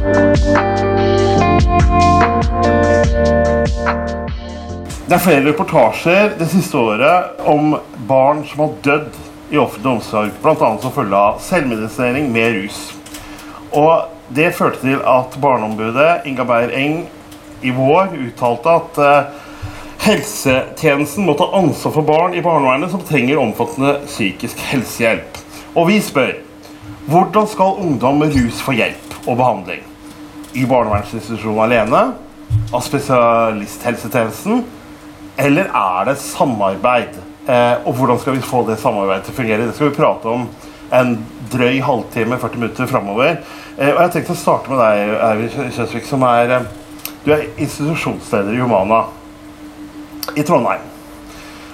Det 0.00 0.06
er 5.12 5.20
flere 5.20 5.42
reportasjer 5.44 6.30
det 6.38 6.46
siste 6.48 6.78
året 6.80 7.42
om 7.44 7.74
barn 8.08 8.40
som 8.48 8.62
har 8.62 8.78
dødd 8.86 9.18
i 9.52 9.58
offentlig 9.60 9.90
omsorg, 9.92 10.30
bl.a. 10.40 10.54
som 10.80 10.94
følge 10.94 11.20
av 11.20 11.42
selvmedisinering 11.44 12.30
med 12.32 12.56
rus. 12.56 12.78
Og 13.76 14.08
Det 14.30 14.54
førte 14.54 14.80
til 14.84 15.00
at 15.04 15.36
Barneombudet 15.42 16.22
Inga 16.30 16.44
Beyer 16.48 16.72
Eng 16.78 17.00
i 17.66 17.72
vår 17.74 18.14
uttalte 18.14 18.76
at 18.78 19.00
eh, 19.02 19.24
helsetjenesten 20.06 21.26
må 21.26 21.34
ta 21.36 21.50
ansvar 21.58 21.96
for 21.98 22.06
barn 22.06 22.38
i 22.38 22.44
barnevernet 22.46 22.94
som 22.94 23.02
trenger 23.04 23.42
omfattende 23.42 23.98
psykisk 24.06 24.62
helsehjelp. 24.70 25.42
Og 25.74 25.90
vi 25.90 25.98
spør 26.00 26.36
hvordan 27.10 27.50
skal 27.50 27.82
ungdom 27.82 28.22
med 28.22 28.38
rus 28.38 28.62
få 28.62 28.78
hjelp 28.78 29.26
og 29.26 29.34
behandling? 29.34 29.89
I 30.52 30.66
barnevernsinstitusjonen 30.66 31.62
alene? 31.62 32.02
Av 32.74 32.82
spesialisthelsetjenesten? 32.82 34.64
Eller 35.38 35.70
er 35.70 36.08
det 36.10 36.16
samarbeid? 36.22 37.18
Eh, 37.46 37.86
og 37.86 37.94
hvordan 37.98 38.18
skal 38.20 38.36
vi 38.36 38.42
få 38.44 38.64
det 38.68 38.80
samarbeidet 38.82 39.28
til 39.28 39.34
å 39.34 39.38
fungere? 39.38 39.68
Det 39.68 39.76
skal 39.78 39.90
vi 39.90 39.96
prate 39.96 40.30
om 40.30 40.48
en 40.90 41.14
drøy 41.52 41.80
halvtime, 41.86 42.38
40 42.42 42.62
minutter 42.62 42.90
framover. 42.90 43.38
Eh, 43.76 43.92
og 43.92 43.94
jeg 43.94 44.02
har 44.02 44.12
tenkt 44.16 44.34
å 44.34 44.38
starte 44.38 44.72
med 44.72 44.82
deg, 44.82 45.14
Eivind 45.30 45.72
Kjøsvik, 45.76 46.06
som 46.08 46.26
er 46.28 46.56
eh, 46.58 46.68
Du 47.20 47.34
er 47.34 47.48
institusjonsleder 47.60 48.54
i 48.56 48.62
Humana 48.62 49.02
i 50.38 50.44
Trondheim. 50.46 50.86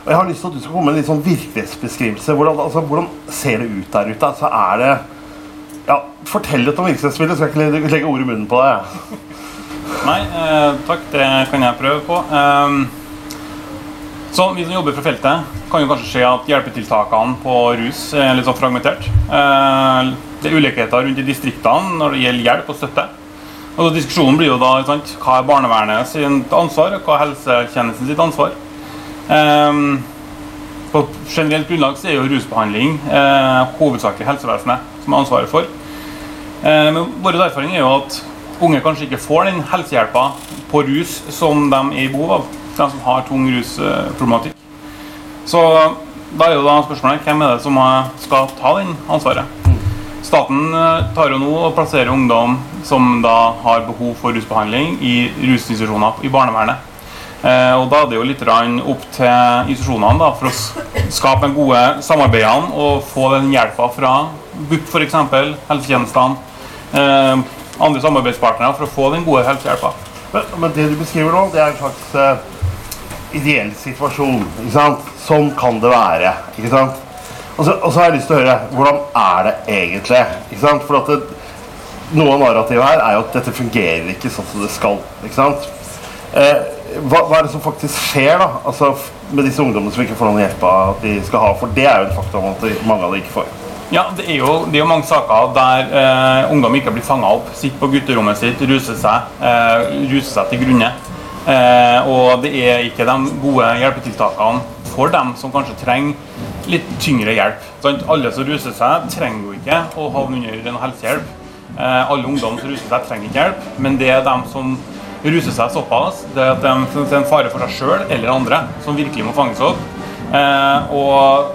Og 0.04 0.08
jeg 0.10 0.16
har 0.18 0.26
lyst 0.28 0.42
til 0.42 0.50
at 0.50 0.56
du 0.56 0.62
skal 0.62 0.72
komme 0.74 0.88
med 0.88 0.96
en 0.96 0.98
litt 1.00 1.08
sånn 1.08 1.22
virkelighetsbeskrivelse. 1.22 2.34
Hvordan, 2.38 2.60
altså, 2.64 2.82
hvordan 2.86 3.06
ser 3.30 3.62
det 3.62 3.68
ut 3.70 3.92
der 3.92 4.10
ute? 4.10 4.26
Altså, 4.26 4.50
er 4.50 4.82
det 4.82 4.90
ja, 5.86 5.96
Fortell 6.26 6.64
litt 6.66 6.78
om 6.78 6.88
virksomhetsbildet, 6.88 7.38
så 7.38 7.46
jeg 7.46 7.54
ikke 7.54 7.90
legge, 7.92 8.06
ord 8.10 8.22
i 8.22 8.26
munnen 8.26 8.46
på 8.50 8.58
deg. 8.58 8.78
Nei, 10.06 10.20
eh, 10.22 10.78
takk. 10.88 11.04
Det 11.12 11.26
kan 11.50 11.62
jeg 11.62 11.78
prøve 11.78 12.00
på. 12.06 12.22
Eh, 12.38 12.78
så 14.36 14.48
Vi 14.54 14.64
som 14.64 14.72
jobber 14.74 14.92
fra 14.92 15.02
feltet, 15.02 15.44
kan 15.70 15.80
jo 15.80 15.88
kanskje 15.88 16.10
se 16.12 16.24
at 16.26 16.48
hjelpetiltakene 16.50 17.38
på 17.42 17.54
rus 17.78 18.00
er 18.14 18.34
litt 18.34 18.46
sånn 18.46 18.58
fragmentert. 18.58 19.06
Eh, 19.30 20.10
det 20.42 20.50
er 20.50 20.58
ulikheter 20.58 21.06
rundt 21.06 21.22
i 21.22 21.24
distriktene 21.26 21.96
når 22.00 22.16
det 22.16 22.24
gjelder 22.24 22.48
hjelp 22.50 22.68
og 22.68 22.76
støtte. 22.76 23.06
Og 23.76 23.92
Diskusjonen 23.92 24.38
blir 24.40 24.50
jo 24.50 24.58
da 24.58 24.82
sant, 24.88 25.16
hva 25.20 25.38
er 25.38 25.48
barnevernet 25.48 26.08
sitt 26.08 26.52
ansvar, 26.52 26.94
og 26.96 27.04
hva 27.04 27.16
er 27.16 27.24
helsetjenesten 27.26 28.10
sitt 28.10 28.20
ansvar. 28.20 28.52
Eh, 29.30 29.80
på 30.92 31.02
generelt 31.28 31.68
grunnlag 31.68 31.98
så 31.98 32.10
er 32.10 32.18
jo 32.18 32.28
rusbehandling 32.30 32.96
eh, 33.10 33.74
hovedsakelig 33.78 34.28
helsevesenet 34.28 35.02
som 35.04 35.12
har 35.16 35.24
ansvaret 35.24 35.50
for. 35.50 35.68
men 36.62 37.12
vår 37.22 37.36
erfaring 37.44 37.74
er 37.74 37.82
jo 37.82 37.90
at 37.98 38.16
unge 38.64 38.80
kanskje 38.80 39.04
ikke 39.06 39.20
får 39.20 39.44
den 39.50 39.60
helsehjelpa 39.70 40.22
på 40.70 40.82
rus 40.88 41.20
som 41.30 41.68
de 41.70 41.80
er 41.92 42.06
i 42.06 42.08
behov 42.08 42.32
av 42.38 42.46
de 42.76 42.88
som 42.90 43.04
har 43.04 43.22
tung 43.28 43.44
rusproblematikk. 43.52 44.56
Så 45.46 45.60
da 46.36 46.48
er 46.48 46.56
jo 46.56 46.64
da 46.66 46.80
spørsmålet 46.82 47.28
hvem 47.28 47.44
er 47.44 47.54
det 47.54 47.62
som 47.62 47.78
skal 48.24 48.50
ta 48.58 48.74
den 48.80 48.96
ansvaret. 49.06 49.66
Staten 50.26 50.74
eh, 50.74 51.06
tar 51.14 51.30
jo 51.30 51.38
nå 51.38 51.52
og 51.68 51.74
plasserer 51.76 52.10
ungdom 52.10 52.56
som 52.86 53.20
da 53.22 53.52
har 53.62 53.84
behov 53.86 54.16
for 54.18 54.34
rusbehandling 54.34 54.96
i 54.98 55.14
rusinstitusjoner 55.38 56.24
i 56.26 56.30
barnevernet. 56.32 56.95
Eh, 57.46 57.74
og 57.78 57.90
Da 57.92 58.00
er 58.02 58.08
det 58.10 58.16
jo 58.18 58.24
litt 58.26 58.42
opp 58.42 59.04
til 59.14 59.70
institusjonene 59.70 60.18
da, 60.18 60.32
for 60.34 60.50
å 60.50 61.10
skape 61.14 61.52
gode 61.54 62.02
samarbeidene 62.02 62.72
og 62.74 63.04
få 63.06 63.28
den 63.36 63.52
hjelpa 63.52 63.86
fra 63.94 64.14
BUP 64.70 64.88
f.eks., 64.90 65.14
helsetjenestene, 65.68 66.36
eh, 66.92 67.46
andre 67.78 68.02
samarbeidspartnere 68.02 68.74
for 68.74 68.88
å 68.88 68.94
få 68.96 69.12
den 69.14 69.24
gode 69.24 69.44
helsehjelpa. 69.46 69.92
Men, 70.32 70.52
men, 70.58 70.74
det 70.74 70.90
du 70.90 70.96
beskriver 70.98 71.32
nå, 71.36 71.46
det 71.52 71.62
er 71.62 71.70
en 71.70 71.80
slags 71.84 73.34
ideell 73.36 73.70
situasjon. 73.78 74.42
ikke 74.64 74.74
sant? 74.74 75.10
Sånn 75.26 75.50
kan 75.58 75.78
det 75.82 75.92
være. 75.92 76.32
ikke 76.56 76.72
sant? 76.72 77.02
Og 77.56 77.64
så, 77.64 77.72
og 77.72 77.92
så, 77.92 77.98
har 77.98 78.10
jeg 78.10 78.18
lyst 78.18 78.28
til 78.30 78.36
å 78.36 78.40
høre 78.42 78.56
hvordan 78.76 78.98
er 79.22 79.46
det 79.46 79.54
egentlig? 79.78 80.24
ikke 80.50 80.62
sant? 80.66 80.86
For 80.88 81.02
at 81.02 81.12
det, 81.12 81.42
Noe 82.14 82.36
av 82.36 82.38
narrativet 82.38 82.86
her 82.86 83.00
er 83.02 83.16
jo 83.16 83.22
at 83.24 83.32
dette 83.34 83.50
fungerer 83.50 84.12
ikke 84.12 84.30
sånn 84.30 84.46
som 84.46 84.60
det 84.62 84.68
skal. 84.70 85.00
ikke 85.26 85.34
sant? 85.34 85.64
Eh, 86.38 86.75
hva, 87.04 87.22
hva, 87.26 87.38
er 87.38 87.46
det 87.46 87.52
som 87.52 87.62
faktisk 87.64 88.10
skjer 88.10 88.40
da? 88.40 88.48
Altså 88.66 88.92
med 89.32 89.46
disse 89.48 89.62
ungdommene 89.62 89.92
som 89.94 90.04
ikke 90.04 90.16
får 90.18 90.32
den 90.32 90.42
hjelpa 90.44 90.72
de 91.02 91.14
skal 91.26 91.44
ha? 91.44 91.54
For 91.60 91.76
det 91.76 91.86
er 91.90 92.02
jo 92.02 92.08
en 92.10 92.18
faktum 92.18 92.50
at 92.50 92.66
mange 92.88 93.06
av 93.06 93.14
dem 93.14 93.22
ikke 93.22 93.34
får. 93.40 93.54
Ja, 93.94 94.08
Det 94.16 94.24
er 94.26 94.40
jo, 94.40 94.64
det 94.66 94.80
er 94.80 94.82
jo 94.82 94.90
mange 94.90 95.06
saker 95.06 95.52
der 95.54 95.92
eh, 95.94 96.52
ungdom 96.52 96.74
ikke 96.74 96.94
blir 96.94 97.06
fanga 97.06 97.28
opp. 97.38 97.52
Sitter 97.54 97.78
på 97.78 97.90
gutterommet 97.92 98.38
sitt, 98.40 98.62
ruser 98.66 98.98
seg, 98.98 99.28
eh, 99.38 99.92
ruser 100.10 100.32
seg 100.32 100.50
til 100.50 100.64
grunne. 100.64 100.90
Eh, 101.46 102.08
og 102.10 102.42
det 102.42 102.50
er 102.66 102.82
ikke 102.88 103.06
de 103.06 103.16
gode 103.44 103.68
hjelpetiltakene 103.78 104.64
for 104.90 105.12
dem 105.12 105.34
som 105.38 105.52
kanskje 105.54 105.76
trenger 105.84 106.70
litt 106.72 106.86
tyngre 107.02 107.36
hjelp. 107.36 107.62
Sant? 107.84 108.02
alle 108.10 108.32
som 108.34 108.48
ruser 108.48 108.74
seg, 108.74 109.06
trenger 109.14 109.44
jo 109.44 109.54
ikke 109.54 109.80
å 109.94 110.08
havne 110.16 110.42
under 110.42 110.72
en 110.72 110.82
helsehjelp. 110.82 111.34
Eh, 111.76 112.10
alle 112.10 112.26
ungdom 112.26 112.58
som 112.58 112.70
ruser 112.72 112.88
seg, 112.90 113.06
trenger 113.06 113.28
ikke 113.28 113.42
hjelp, 113.44 113.66
men 113.78 113.98
det 114.00 114.10
er 114.10 114.26
dem 114.26 114.42
som 114.50 114.74
ruser 115.32 115.54
seg 115.54 115.72
såpass 115.74 116.22
at 116.36 116.62
de 116.62 116.68
er 116.70 117.18
en 117.18 117.28
fare 117.28 117.50
for 117.50 117.62
seg 117.64 117.74
sjøl 117.78 118.06
eller 118.06 118.32
andre 118.32 118.62
som 118.84 118.98
virkelig 118.98 119.26
må 119.26 119.34
fanges 119.36 119.62
opp. 119.64 119.80
Eh, 120.34 120.94
og 120.94 121.52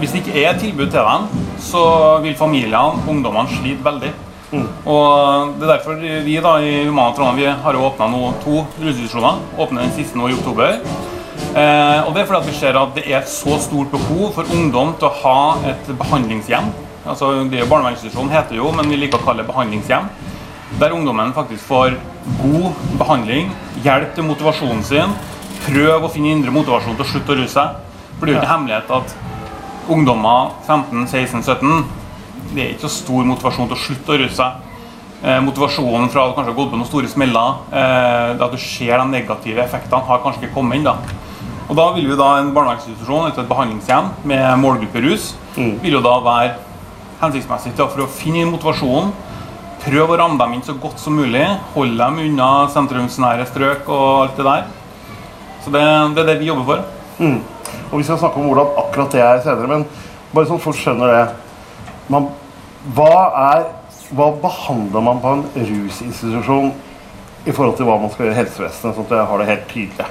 hvis 0.00 0.12
det 0.12 0.22
ikke 0.22 0.36
er 0.42 0.52
et 0.52 0.60
tilbud 0.60 0.90
til 0.92 1.00
dem, 1.00 1.26
så 1.62 1.82
vil 2.24 2.36
familiene, 2.36 3.02
ungdommene, 3.08 3.48
slite 3.60 3.84
veldig. 3.84 4.12
Mm. 4.52 4.66
Og 4.86 5.54
Det 5.58 5.66
er 5.66 5.72
derfor 5.72 5.98
vi 6.24 6.36
da 6.38 6.54
i 6.62 6.84
Humana 6.86 7.14
Trondheim 7.14 7.40
vi 7.40 7.46
har 7.64 7.74
åpna 7.74 8.06
to 8.44 8.64
rusinstitusjoner. 8.80 9.40
Åpner 9.58 9.82
den 9.82 9.92
siste 9.96 10.18
nå 10.18 10.28
i 10.28 10.36
oktober. 10.36 10.78
Eh, 11.56 12.00
og 12.06 12.14
Det 12.14 12.22
er 12.22 12.26
fordi 12.26 12.40
at 12.40 12.46
vi 12.46 12.58
ser 12.58 12.76
at 12.76 12.94
det 12.94 13.06
er 13.06 13.18
et 13.18 13.28
så 13.28 13.58
stort 13.58 13.90
behov 13.90 14.32
for 14.34 14.44
ungdom 14.52 14.94
til 14.98 15.08
å 15.08 15.16
ha 15.22 15.38
et 15.72 15.88
behandlingshjem. 15.98 16.70
Altså, 17.06 17.44
det 17.50 17.58
er 17.58 17.64
jo 17.64 17.70
Barnevernsinstitusjon 17.70 18.30
heter 18.30 18.56
jo, 18.58 18.70
men 18.74 18.88
vi 18.90 18.96
liker 18.96 19.18
å 19.18 19.24
kalle 19.24 19.42
det 19.42 19.50
behandlingshjem. 19.50 20.08
Der 20.80 20.92
ungdommen 20.92 21.32
faktisk 21.32 21.62
får 21.62 21.94
god 22.42 22.72
behandling, 22.98 23.52
hjelp 23.84 24.14
til 24.14 24.26
motivasjonen 24.26 24.82
sin. 24.84 25.12
Prøv 25.66 26.04
å 26.04 26.10
finne 26.10 26.34
indre 26.34 26.54
motivasjon 26.54 26.98
til 26.98 27.06
å 27.06 27.10
slutte 27.12 27.32
å 27.32 27.38
ruse 27.38 27.54
seg. 27.54 27.78
For 28.16 28.26
det 28.26 28.32
er 28.32 28.36
jo 28.36 28.42
ikke 28.42 28.50
hemmelighet 28.50 28.90
at 28.96 29.14
ungdommer 29.94 30.56
15-16-17 30.66 31.86
det 32.54 32.62
er 32.62 32.72
ikke 32.74 32.86
så 32.86 32.92
stor 33.02 33.26
motivasjon 33.28 33.70
til 33.70 33.76
å 33.76 33.82
slutte 33.82 34.14
å 34.14 34.18
ruse 34.20 34.36
seg. 34.38 34.82
Eh, 35.22 35.38
motivasjonen 35.44 36.10
fra 36.12 36.26
at 36.26 36.36
kanskje 36.36 36.52
har 36.52 36.58
gått 36.58 36.72
på 36.72 36.78
noen 36.80 36.88
store 36.88 37.08
smeller, 37.10 37.62
eh, 37.72 38.36
at 38.36 38.52
du 38.52 38.58
ser 38.60 38.98
de 38.98 39.06
negative 39.10 39.62
effektene, 39.64 40.02
har 40.06 40.22
kanskje 40.24 40.44
ikke 40.44 40.54
kommet 40.54 40.76
inn. 40.76 40.84
da. 40.84 40.98
Og 41.68 41.76
Da 41.76 41.92
vil 41.92 42.08
jo 42.08 42.16
da 42.16 42.38
en 42.38 42.52
barnevernsinstitusjon 42.54 43.30
etter 43.30 43.42
et 43.42 43.48
behandlingshjem 43.48 44.10
med 44.24 44.58
målgruppe 44.58 45.02
rus 45.02 45.34
mm. 45.56 45.80
vil 45.82 45.92
jo 45.92 46.00
da 46.00 46.20
være 46.20 46.54
hensiktsmessig 47.20 47.74
for 47.76 48.04
å 48.04 48.06
finne 48.06 48.46
motivasjonen. 48.46 49.12
Prøve 49.86 50.16
å 50.16 50.18
ramme 50.18 50.34
dem 50.40 50.56
inn 50.56 50.64
så 50.66 50.74
godt 50.82 50.98
som 50.98 51.14
mulig. 51.14 51.44
Holde 51.76 51.94
dem 52.00 52.16
unna 52.24 52.46
sentrumsnære 52.74 53.44
strøk 53.46 53.86
og 53.86 54.06
alt 54.24 54.40
det 54.40 54.46
der. 54.48 54.64
Så 55.62 55.70
det, 55.70 55.82
det 56.16 56.22
er 56.24 56.30
det 56.32 56.40
vi 56.40 56.48
jobber 56.48 56.66
for. 56.66 57.22
Mm. 57.22 57.36
Og 57.92 58.00
Vi 58.00 58.06
skal 58.08 58.18
snakke 58.18 58.40
om 58.40 58.48
hvordan 58.50 58.72
akkurat 58.82 59.14
det 59.14 59.22
er 59.22 59.44
senere, 59.44 59.68
men 59.70 59.84
bare 60.32 60.48
sånn 60.50 60.62
folk 60.62 60.78
skjønner 60.80 61.12
det 61.12 61.22
man, 62.10 62.26
hva, 62.94 63.12
er, 63.52 63.68
hva 64.14 64.28
behandler 64.42 65.06
man 65.06 65.22
på 65.22 65.36
en 65.36 65.44
rusinstitusjon 65.54 66.72
i 67.46 67.54
forhold 67.54 67.78
til 67.78 67.86
hva 67.86 67.96
man 68.02 68.10
skal 68.10 68.26
gjøre 68.26 68.34
i 68.34 68.40
helsevesenet, 68.40 68.94
sånn 68.98 69.06
at 69.06 69.14
jeg 69.16 69.28
har 69.30 69.42
det 69.42 69.48
helt 69.52 69.68
tydelig? 69.70 70.08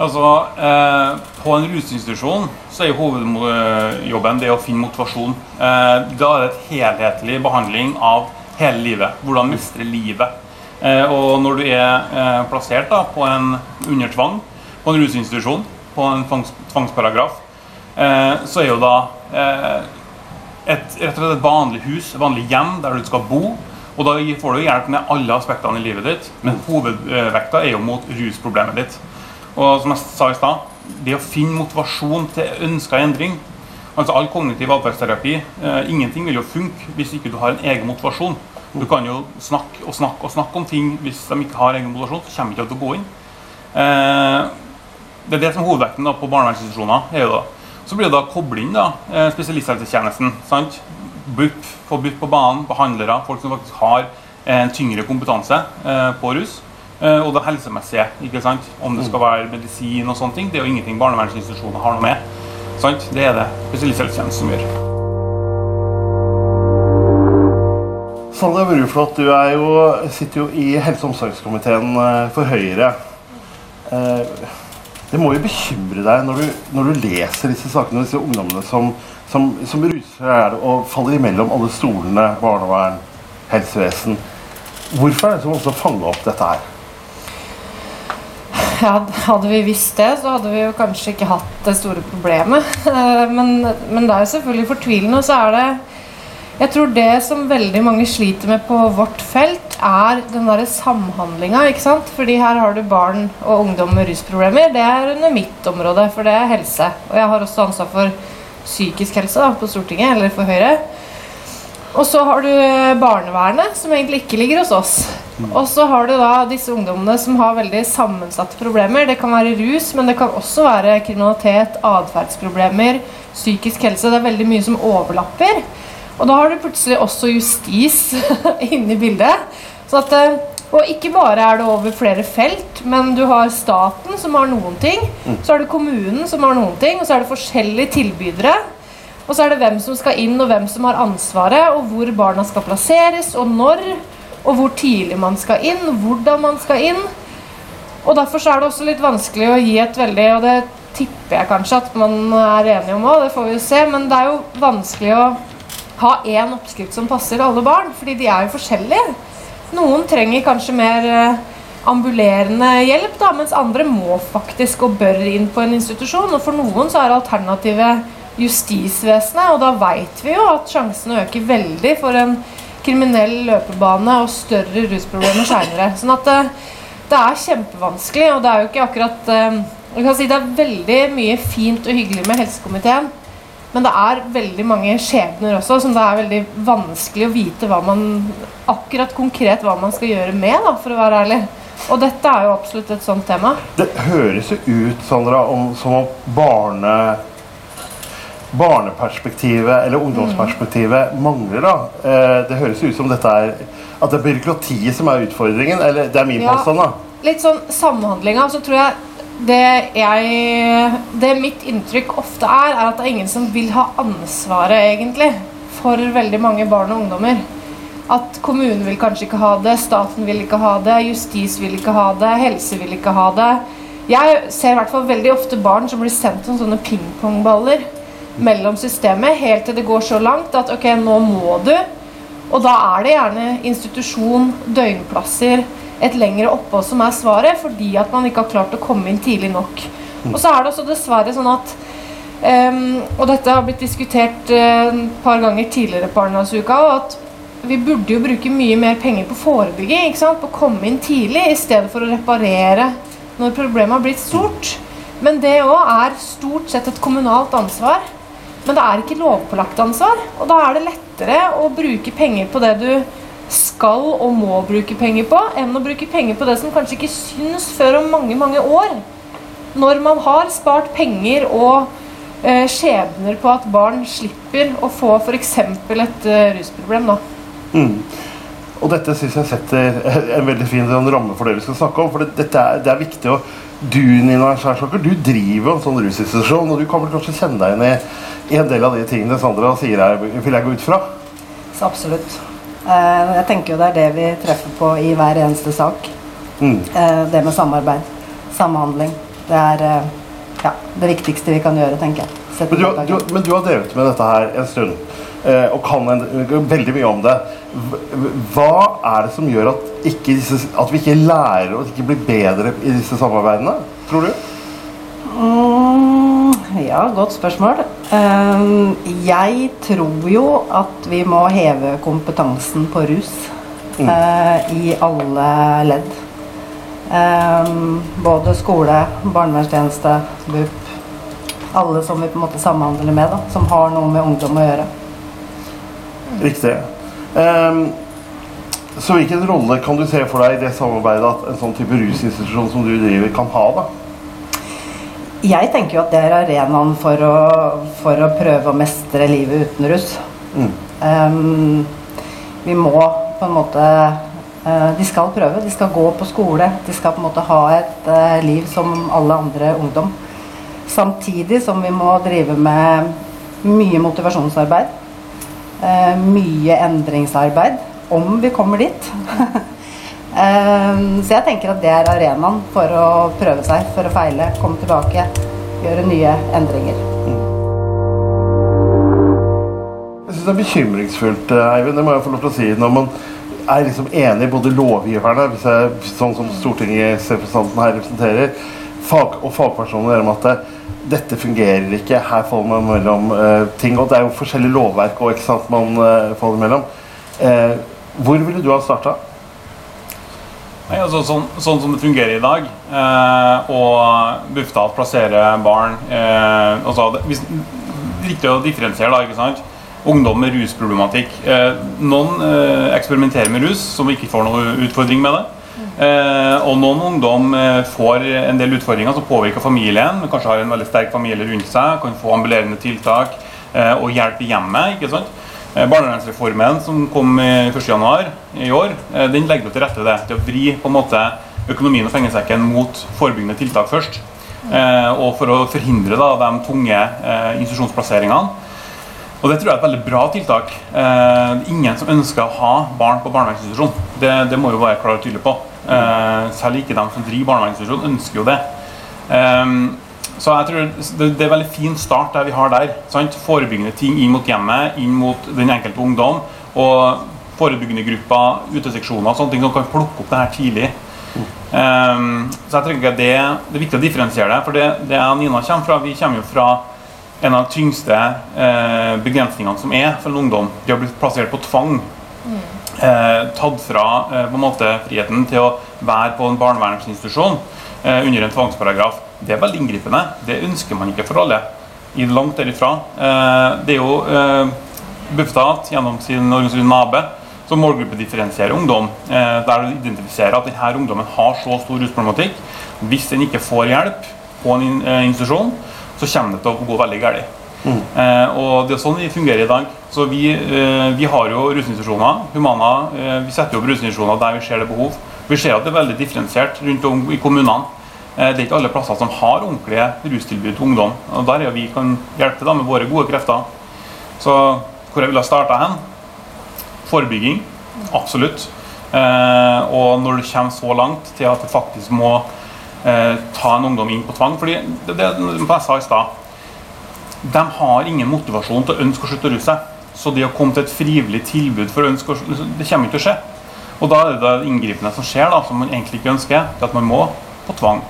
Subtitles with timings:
[0.00, 0.26] Altså,
[0.58, 5.34] eh, På en rusinstitusjon så er hovedjobben det å finne motivasjon.
[5.54, 8.28] Eh, da er det et helhetlig behandling av
[8.60, 9.20] hele livet.
[9.24, 10.38] Hvordan mestre livet.
[10.80, 13.56] Eh, og når du er eh, plassert da, på en
[13.88, 14.38] under tvang
[14.80, 17.34] på en rusinstitusjon, på en tvangs, tvangsparagraf,
[18.00, 18.94] eh, så er jo da
[19.30, 23.42] et, rett og slett et vanlig hus, et vanlig hjem der du skal bo.
[23.98, 27.82] Og da får du hjelp med alle aspektene i livet ditt, men hovedvekta er jo
[27.84, 28.96] mot rusproblemet ditt.
[29.58, 30.64] Og som jeg sa i stad,
[31.04, 33.36] det å finne motivasjon til ønska endring
[34.00, 37.86] Altså All kognitiv atferdsterapi, eh, ingenting vil jo funke hvis ikke du har en egen
[37.86, 38.38] motivasjon.
[38.72, 41.92] Du kan jo snakke og snakke og snakke om ting hvis de ikke har egen
[41.92, 43.06] motivasjon, så kommer de ikke til å gå inn.
[43.74, 44.42] Eh,
[45.28, 47.12] det er det som er hovedvekten da, på barnevernsinstitusjoner.
[47.12, 47.42] er jo da
[47.90, 50.32] så blir det da koble inn da, eh, spesialisthelsetjenesten.
[50.46, 50.80] sant?
[51.26, 54.06] BUP, få BUP på banen, behandlere, folk som faktisk har
[54.46, 56.60] en tyngre kompetanse eh, på rus.
[57.00, 58.06] Eh, og det helsemessige.
[58.22, 58.60] ikke sant?
[58.80, 60.52] Om det skal være medisin og sånne ting.
[60.52, 62.16] Det er jo ingenting barnevernsinstitusjoner har noe med.
[62.80, 63.10] Sant?
[63.12, 64.62] Det er det spesialisthelsetjenesten som gjør.
[68.40, 69.74] Sandra Bruflot, du jo,
[70.08, 72.94] sitter jo i helse- og omsorgskomiteen eh, for Høyre.
[73.92, 74.48] Eh,
[75.10, 78.92] Det må jo bekymre deg når du, når du leser disse sakene, disse ungdommene som,
[79.28, 83.00] som, som ruser seg og faller imellom alle stolene, barnevern,
[83.50, 84.14] helsevesen.
[84.94, 86.62] Hvorfor er det så vanskelig å fange opp dette her?
[89.26, 92.64] Hadde vi visst det, så hadde vi jo kanskje ikke hatt det store problemet.
[92.88, 93.60] Eh, Men,
[93.90, 95.20] men det er jo selvfølgelig fortvilende.
[95.20, 95.66] Og så er det
[96.60, 101.62] Jeg tror det som veldig mange sliter med på vårt felt, er den derre samhandlinga,
[101.70, 102.10] ikke sant.
[102.16, 104.72] Fordi her har du barn og ungdom med rusproblemer.
[104.74, 106.90] Det er under mitt område, for det er helse.
[107.08, 108.12] Og jeg har også ansvar for
[108.66, 110.76] psykisk helse da, på Stortinget, eller for Høyre.
[111.96, 112.52] Og så har du
[113.00, 114.94] barnevernet, som egentlig ikke ligger hos oss.
[115.48, 119.06] Og så har du da disse ungdommene som har veldig sammensatte problemer.
[119.08, 123.00] Det kan være rus, men det kan også være kriminalitet, atferdsproblemer,
[123.32, 124.10] psykisk helse.
[124.10, 125.62] Det er veldig mye som overlapper.
[126.20, 128.00] Og da har du plutselig også justis
[128.72, 129.46] inne i bildet.
[129.90, 134.18] Så at, eh, og ikke bare er det over flere felt, men du har staten
[134.20, 135.00] som har noen ting.
[135.42, 138.54] Så er det kommunen som har noen ting, og så er det forskjellige tilbydere.
[139.26, 142.10] Og så er det hvem som skal inn, og hvem som har ansvaret, og hvor
[142.18, 143.84] barna skal plasseres, og når.
[144.44, 147.00] Og hvor tidlig man skal inn, hvordan man skal inn.
[148.06, 150.56] Og derfor er det også litt vanskelig å gi et veldig Og det
[150.96, 153.84] tipper jeg kanskje at man er enige om òg, det får vi jo se.
[153.92, 155.24] Men det er jo vanskelig å
[156.00, 159.16] ha én oppskrift som passer alle barn, fordi de er jo forskjellige.
[159.76, 161.42] Noen trenger kanskje mer eh,
[161.90, 166.32] ambulerende hjelp, da, mens andre må faktisk og bør inn på en institusjon.
[166.34, 171.46] Og for noen så er alternativet justisvesenet, og da veit vi jo at sjansene øker
[171.48, 172.38] veldig for en
[172.84, 175.90] kriminell løpebane og større rusproblemer seinere.
[176.00, 176.38] Sånn at det,
[177.10, 179.60] det er kjempevanskelig, og det er jo ikke akkurat eh,
[179.90, 183.08] jeg kan si Det er veldig mye fint og hyggelig med helsekomiteen,
[183.70, 187.80] men det er veldig mange skjebner også som det er veldig vanskelig å vite hva
[187.86, 188.04] man,
[188.70, 191.40] akkurat konkret hva man skal gjøre med, da, for å være ærlig.
[191.90, 193.54] Og dette er jo absolutt et sånt tema.
[193.78, 196.94] Det høres jo ut Sandra, om, som om barne,
[198.52, 201.60] barneperspektivet eller ungdomsperspektivet mangler.
[201.60, 201.74] da.
[202.04, 203.54] Eh, det høres ut som dette er,
[204.02, 205.80] at det er byråkratiet som er utfordringen.
[205.82, 206.54] Eller det er min Ja.
[206.56, 206.78] påstand.
[206.78, 206.92] da.
[207.22, 208.92] Litt sånn samhandlinga, så tror jeg
[209.46, 213.90] det jeg Det mitt inntrykk ofte er, er at det er ingen som vil ha
[213.98, 215.32] ansvaret, egentlig,
[215.82, 217.36] for veldig mange barn og ungdommer.
[218.10, 221.92] At kommunen vil kanskje ikke ha det, staten vil ikke ha det, justis vil ikke
[221.92, 223.60] ha det, helse vil ikke ha det.
[224.08, 227.78] Jeg ser i hvert fall veldig ofte barn som blir sendt som sånne pingpongballer
[228.40, 231.74] mellom systemet, helt til det går så langt at ok, nå må du.
[232.50, 235.62] Og da er det gjerne institusjon, døgnplasser,
[236.00, 239.20] et lengre opphold som er svaret, fordi at man ikke har klart å komme inn
[239.22, 239.82] tidlig nok.
[240.32, 241.70] Og så er det også dessverre sånn at
[242.42, 247.16] um, Og dette har blitt diskutert et et par ganger tidligere på Arendalsuka, at
[247.62, 250.40] vi burde jo bruke mye mer penger på forebygging, ikke sant?
[250.40, 252.90] på å komme inn tidlig, i stedet for å reparere
[253.40, 254.78] når problemet har blitt stort.
[255.20, 258.00] Men det òg er stort sett et kommunalt ansvar.
[258.66, 262.60] Men det er ikke lovpålagt ansvar, og da er det lettere å bruke penger på
[262.62, 262.90] det du
[263.50, 267.10] skal og må bruke penger på, enn å bruke penger på det som kanskje ikke
[267.10, 268.94] syns før om mange, mange år.
[269.80, 271.90] Når man har spart penger og
[272.42, 275.54] eh, skjebner på at barn slipper å få f.eks.
[275.64, 277.10] et eh, rusproblem.
[277.10, 277.18] da.
[278.80, 279.98] Og dette syns jeg setter
[280.38, 282.10] en veldig fin sånn ramme for det vi skal snakke om.
[282.14, 283.40] For det, er, det er viktig å
[283.92, 287.76] Du Nina Skjærsaker, du driver en sånn rusinstitusjon, og du kan vel kanskje kjenne deg
[287.80, 288.08] igjen
[288.50, 290.98] i en del av de tingene Sandra sier her, vil jeg gå ut fra?
[291.78, 292.34] Så absolutt.
[292.84, 296.08] Eh, Jeg tenker jo det er det vi treffer på i hver eneste sak.
[296.60, 296.80] Mm.
[296.92, 298.00] Eh, Det med samarbeid.
[298.56, 299.12] Samhandling.
[299.48, 300.10] Det er eh,
[300.64, 302.36] ja, det viktigste vi kan gjøre, tenker jeg.
[302.60, 304.92] Men du, du, men du har drevet med dette her en stund,
[305.46, 306.08] og kan
[306.68, 307.32] veldig mye om det.
[308.52, 308.72] Hva
[309.08, 309.84] er det som gjør at,
[310.26, 313.78] disse, at vi ikke lærer og ikke blir bedre i disse samarbeidene,
[314.10, 314.32] tror du?
[315.40, 316.52] Mm,
[316.86, 317.84] ja, godt spørsmål.
[318.12, 318.92] Eh,
[319.26, 323.30] Jeg tror jo at vi må heve kompetansen på rus
[323.98, 325.48] eh, i alle
[325.86, 326.10] ledd.
[327.10, 327.74] Eh,
[328.24, 330.76] Både skole, barnevernstjeneste, BUP.
[331.74, 334.64] Alle som vi på en måte samhandler med, da, som har noe med ungdom å
[334.66, 334.88] gjøre.
[336.38, 336.76] Riktig.
[337.34, 337.82] Um,
[338.98, 341.94] så hvilken rolle kan du se for deg i det samarbeidet at en sånn type
[341.94, 343.64] rusinstitusjon som du driver, kan ha?
[343.78, 343.84] da?
[345.46, 347.36] Jeg tenker jo at det er arenaen for å,
[348.02, 350.10] for å prøve å mestre livet uten rus.
[350.52, 350.72] Mm.
[351.00, 351.86] Um,
[352.66, 352.92] vi må
[353.38, 353.86] på en måte
[354.66, 357.60] uh, de skal prøve, de skal gå på skole, de skal på en måte ha
[357.78, 360.12] et uh, liv som alle andre ungdom.
[360.90, 363.14] Samtidig som vi må drive med
[363.64, 364.99] mye motivasjonsarbeid.
[365.82, 367.78] Eh, mye endringsarbeid,
[368.10, 369.12] om vi kommer dit.
[370.30, 373.06] Eh, så jeg tenker at det er arenaen for å
[373.40, 375.24] prøve seg, for å feile, komme tilbake,
[375.82, 377.00] gjøre nye endringer.
[380.28, 382.70] Jeg syns det er bekymringsfullt, eh, Eivind, det må jeg få lov til å si,
[382.78, 383.10] når man
[383.74, 388.54] er liksom enig, både lovgiverne, jeg, sånn som Stortingets her representerer,
[389.10, 390.56] fag, og fagpersoner om at det,
[391.10, 393.98] dette fungerer ikke, her faller man mellom uh, ting.
[393.98, 396.86] Og det er jo forskjellige lovverk og ikke sant, man uh, faller mellom.
[397.40, 397.74] Uh,
[398.20, 399.16] hvor ville du ha starta?
[400.90, 407.12] Altså, sånn, sånn som det fungerer i dag, eh, og Bufetat plasserer barn eh, altså,
[407.14, 409.08] det, hvis, det er Viktig å differensiere.
[409.14, 409.62] da, ikke sant?
[410.10, 411.30] Ungdom med rusproblematikk.
[411.46, 415.59] Eh, noen eh, eksperimenterer med rus, som ikke får noen utfordring med det.
[416.00, 420.22] Eh, og noen ungdom eh, får en del utfordringer som påvirker familien.
[420.32, 423.34] Kanskje har en veldig sterk familie rundt seg, kan få ambulerende tiltak
[423.74, 424.96] eh, og hjelp i hjemmet.
[424.96, 425.36] ikke sant?
[425.70, 428.30] Barnevernsreformen som kom i 1.1.
[428.58, 428.90] i år,
[429.30, 431.20] den legger til rette det, til å vri på en måte
[431.70, 434.18] økonomien og pengesekken mot forebyggende tiltak først.
[434.66, 436.98] Og for å forhindre da, de tunge
[437.60, 438.69] institusjonsplasseringene.
[439.40, 440.72] Og det tror jeg er et veldig bra tiltak.
[440.92, 443.94] Eh, ingen som ønsker å ha barn på barnevernsinstitusjon.
[444.20, 445.54] Det, det må jo være klar og tydelig på.
[445.88, 448.58] Eh, selv ikke de som driver barnevernsinstitusjon, ønsker jo det.
[449.32, 449.74] Eh,
[450.40, 452.94] så jeg tror det, det er en veldig fin start der vi har der.
[453.12, 453.36] Sant?
[453.46, 456.44] Forebyggende ting inn mot hjemmet, inn mot den enkelte ungdom.
[456.76, 457.24] Og
[457.60, 460.92] forebyggende grupper, uteseksjoner, sånne ting som kan plukke opp det her tidlig.
[461.70, 464.62] Um, så jeg tenker det, det er viktig å differensiere det.
[464.66, 466.68] For det, det jeg og Nina kommer fra, vi kommer jo fra
[467.40, 468.16] en av de tyngste
[468.56, 470.68] eh, begrensningene som er for en ungdom.
[470.86, 472.00] De har blitt plassert på tvang.
[473.00, 475.70] Eh, tatt fra eh, på en måte friheten til å
[476.04, 477.56] være på en barnevernsinstitusjon
[478.04, 479.20] eh, under en tvangsparagraf.
[479.40, 480.20] Det er veldig inngripende.
[480.44, 481.62] Det ønsker man ikke for alle.
[482.20, 482.92] I langt derifra.
[483.16, 484.72] Eh, det er jo eh,
[485.30, 487.20] Bufetat gjennom sin organisasjon NABE
[487.70, 489.08] som målgruppedifferensierer ungdom.
[489.30, 492.58] Eh, der du identifiserer at denne ungdommen har så stor rusproblematikk.
[493.08, 494.28] Hvis den ikke får hjelp
[494.60, 495.70] på en in- institusjon,
[496.20, 497.56] så kommer det til å gå veldig galt.
[497.86, 499.86] Eh, og det er sånn vi fungerer i dag.
[500.12, 502.42] Så vi, eh, vi har jo rusinstitusjoner.
[502.54, 505.16] Humana, eh, vi setter opp rusinstitusjoner der vi ser det behov.
[505.48, 507.84] Vi ser at det er veldig differensiert rundt om i kommunene.
[508.36, 511.12] Det er ikke alle plasser som har ordentlige rustilbud til ungdom.
[511.32, 513.64] Og der er vi kan hjelpe dem med våre gode krefter.
[514.38, 514.80] Så
[515.12, 515.98] hvor jeg ville starta hen?
[517.10, 517.60] Forebygging.
[518.14, 518.70] Absolutt.
[519.12, 522.44] Og når det kommer så langt til at det faktisk må
[523.02, 524.74] ta en ungdom inn på tvang fordi
[525.06, 526.36] det, det, det jeg sa i stad
[527.42, 529.86] de har ingen motivasjon til å ønske å slutte å ruse seg.
[530.12, 533.08] Så det å komme til et frivillig tilbud for å ønske å slutte, det kommer
[533.08, 533.36] ikke til å skje.
[534.00, 536.88] Og da er det det inngripende som skjer, da, som man egentlig ikke ønsker, det
[536.88, 537.22] at man må
[537.66, 538.02] på tvang.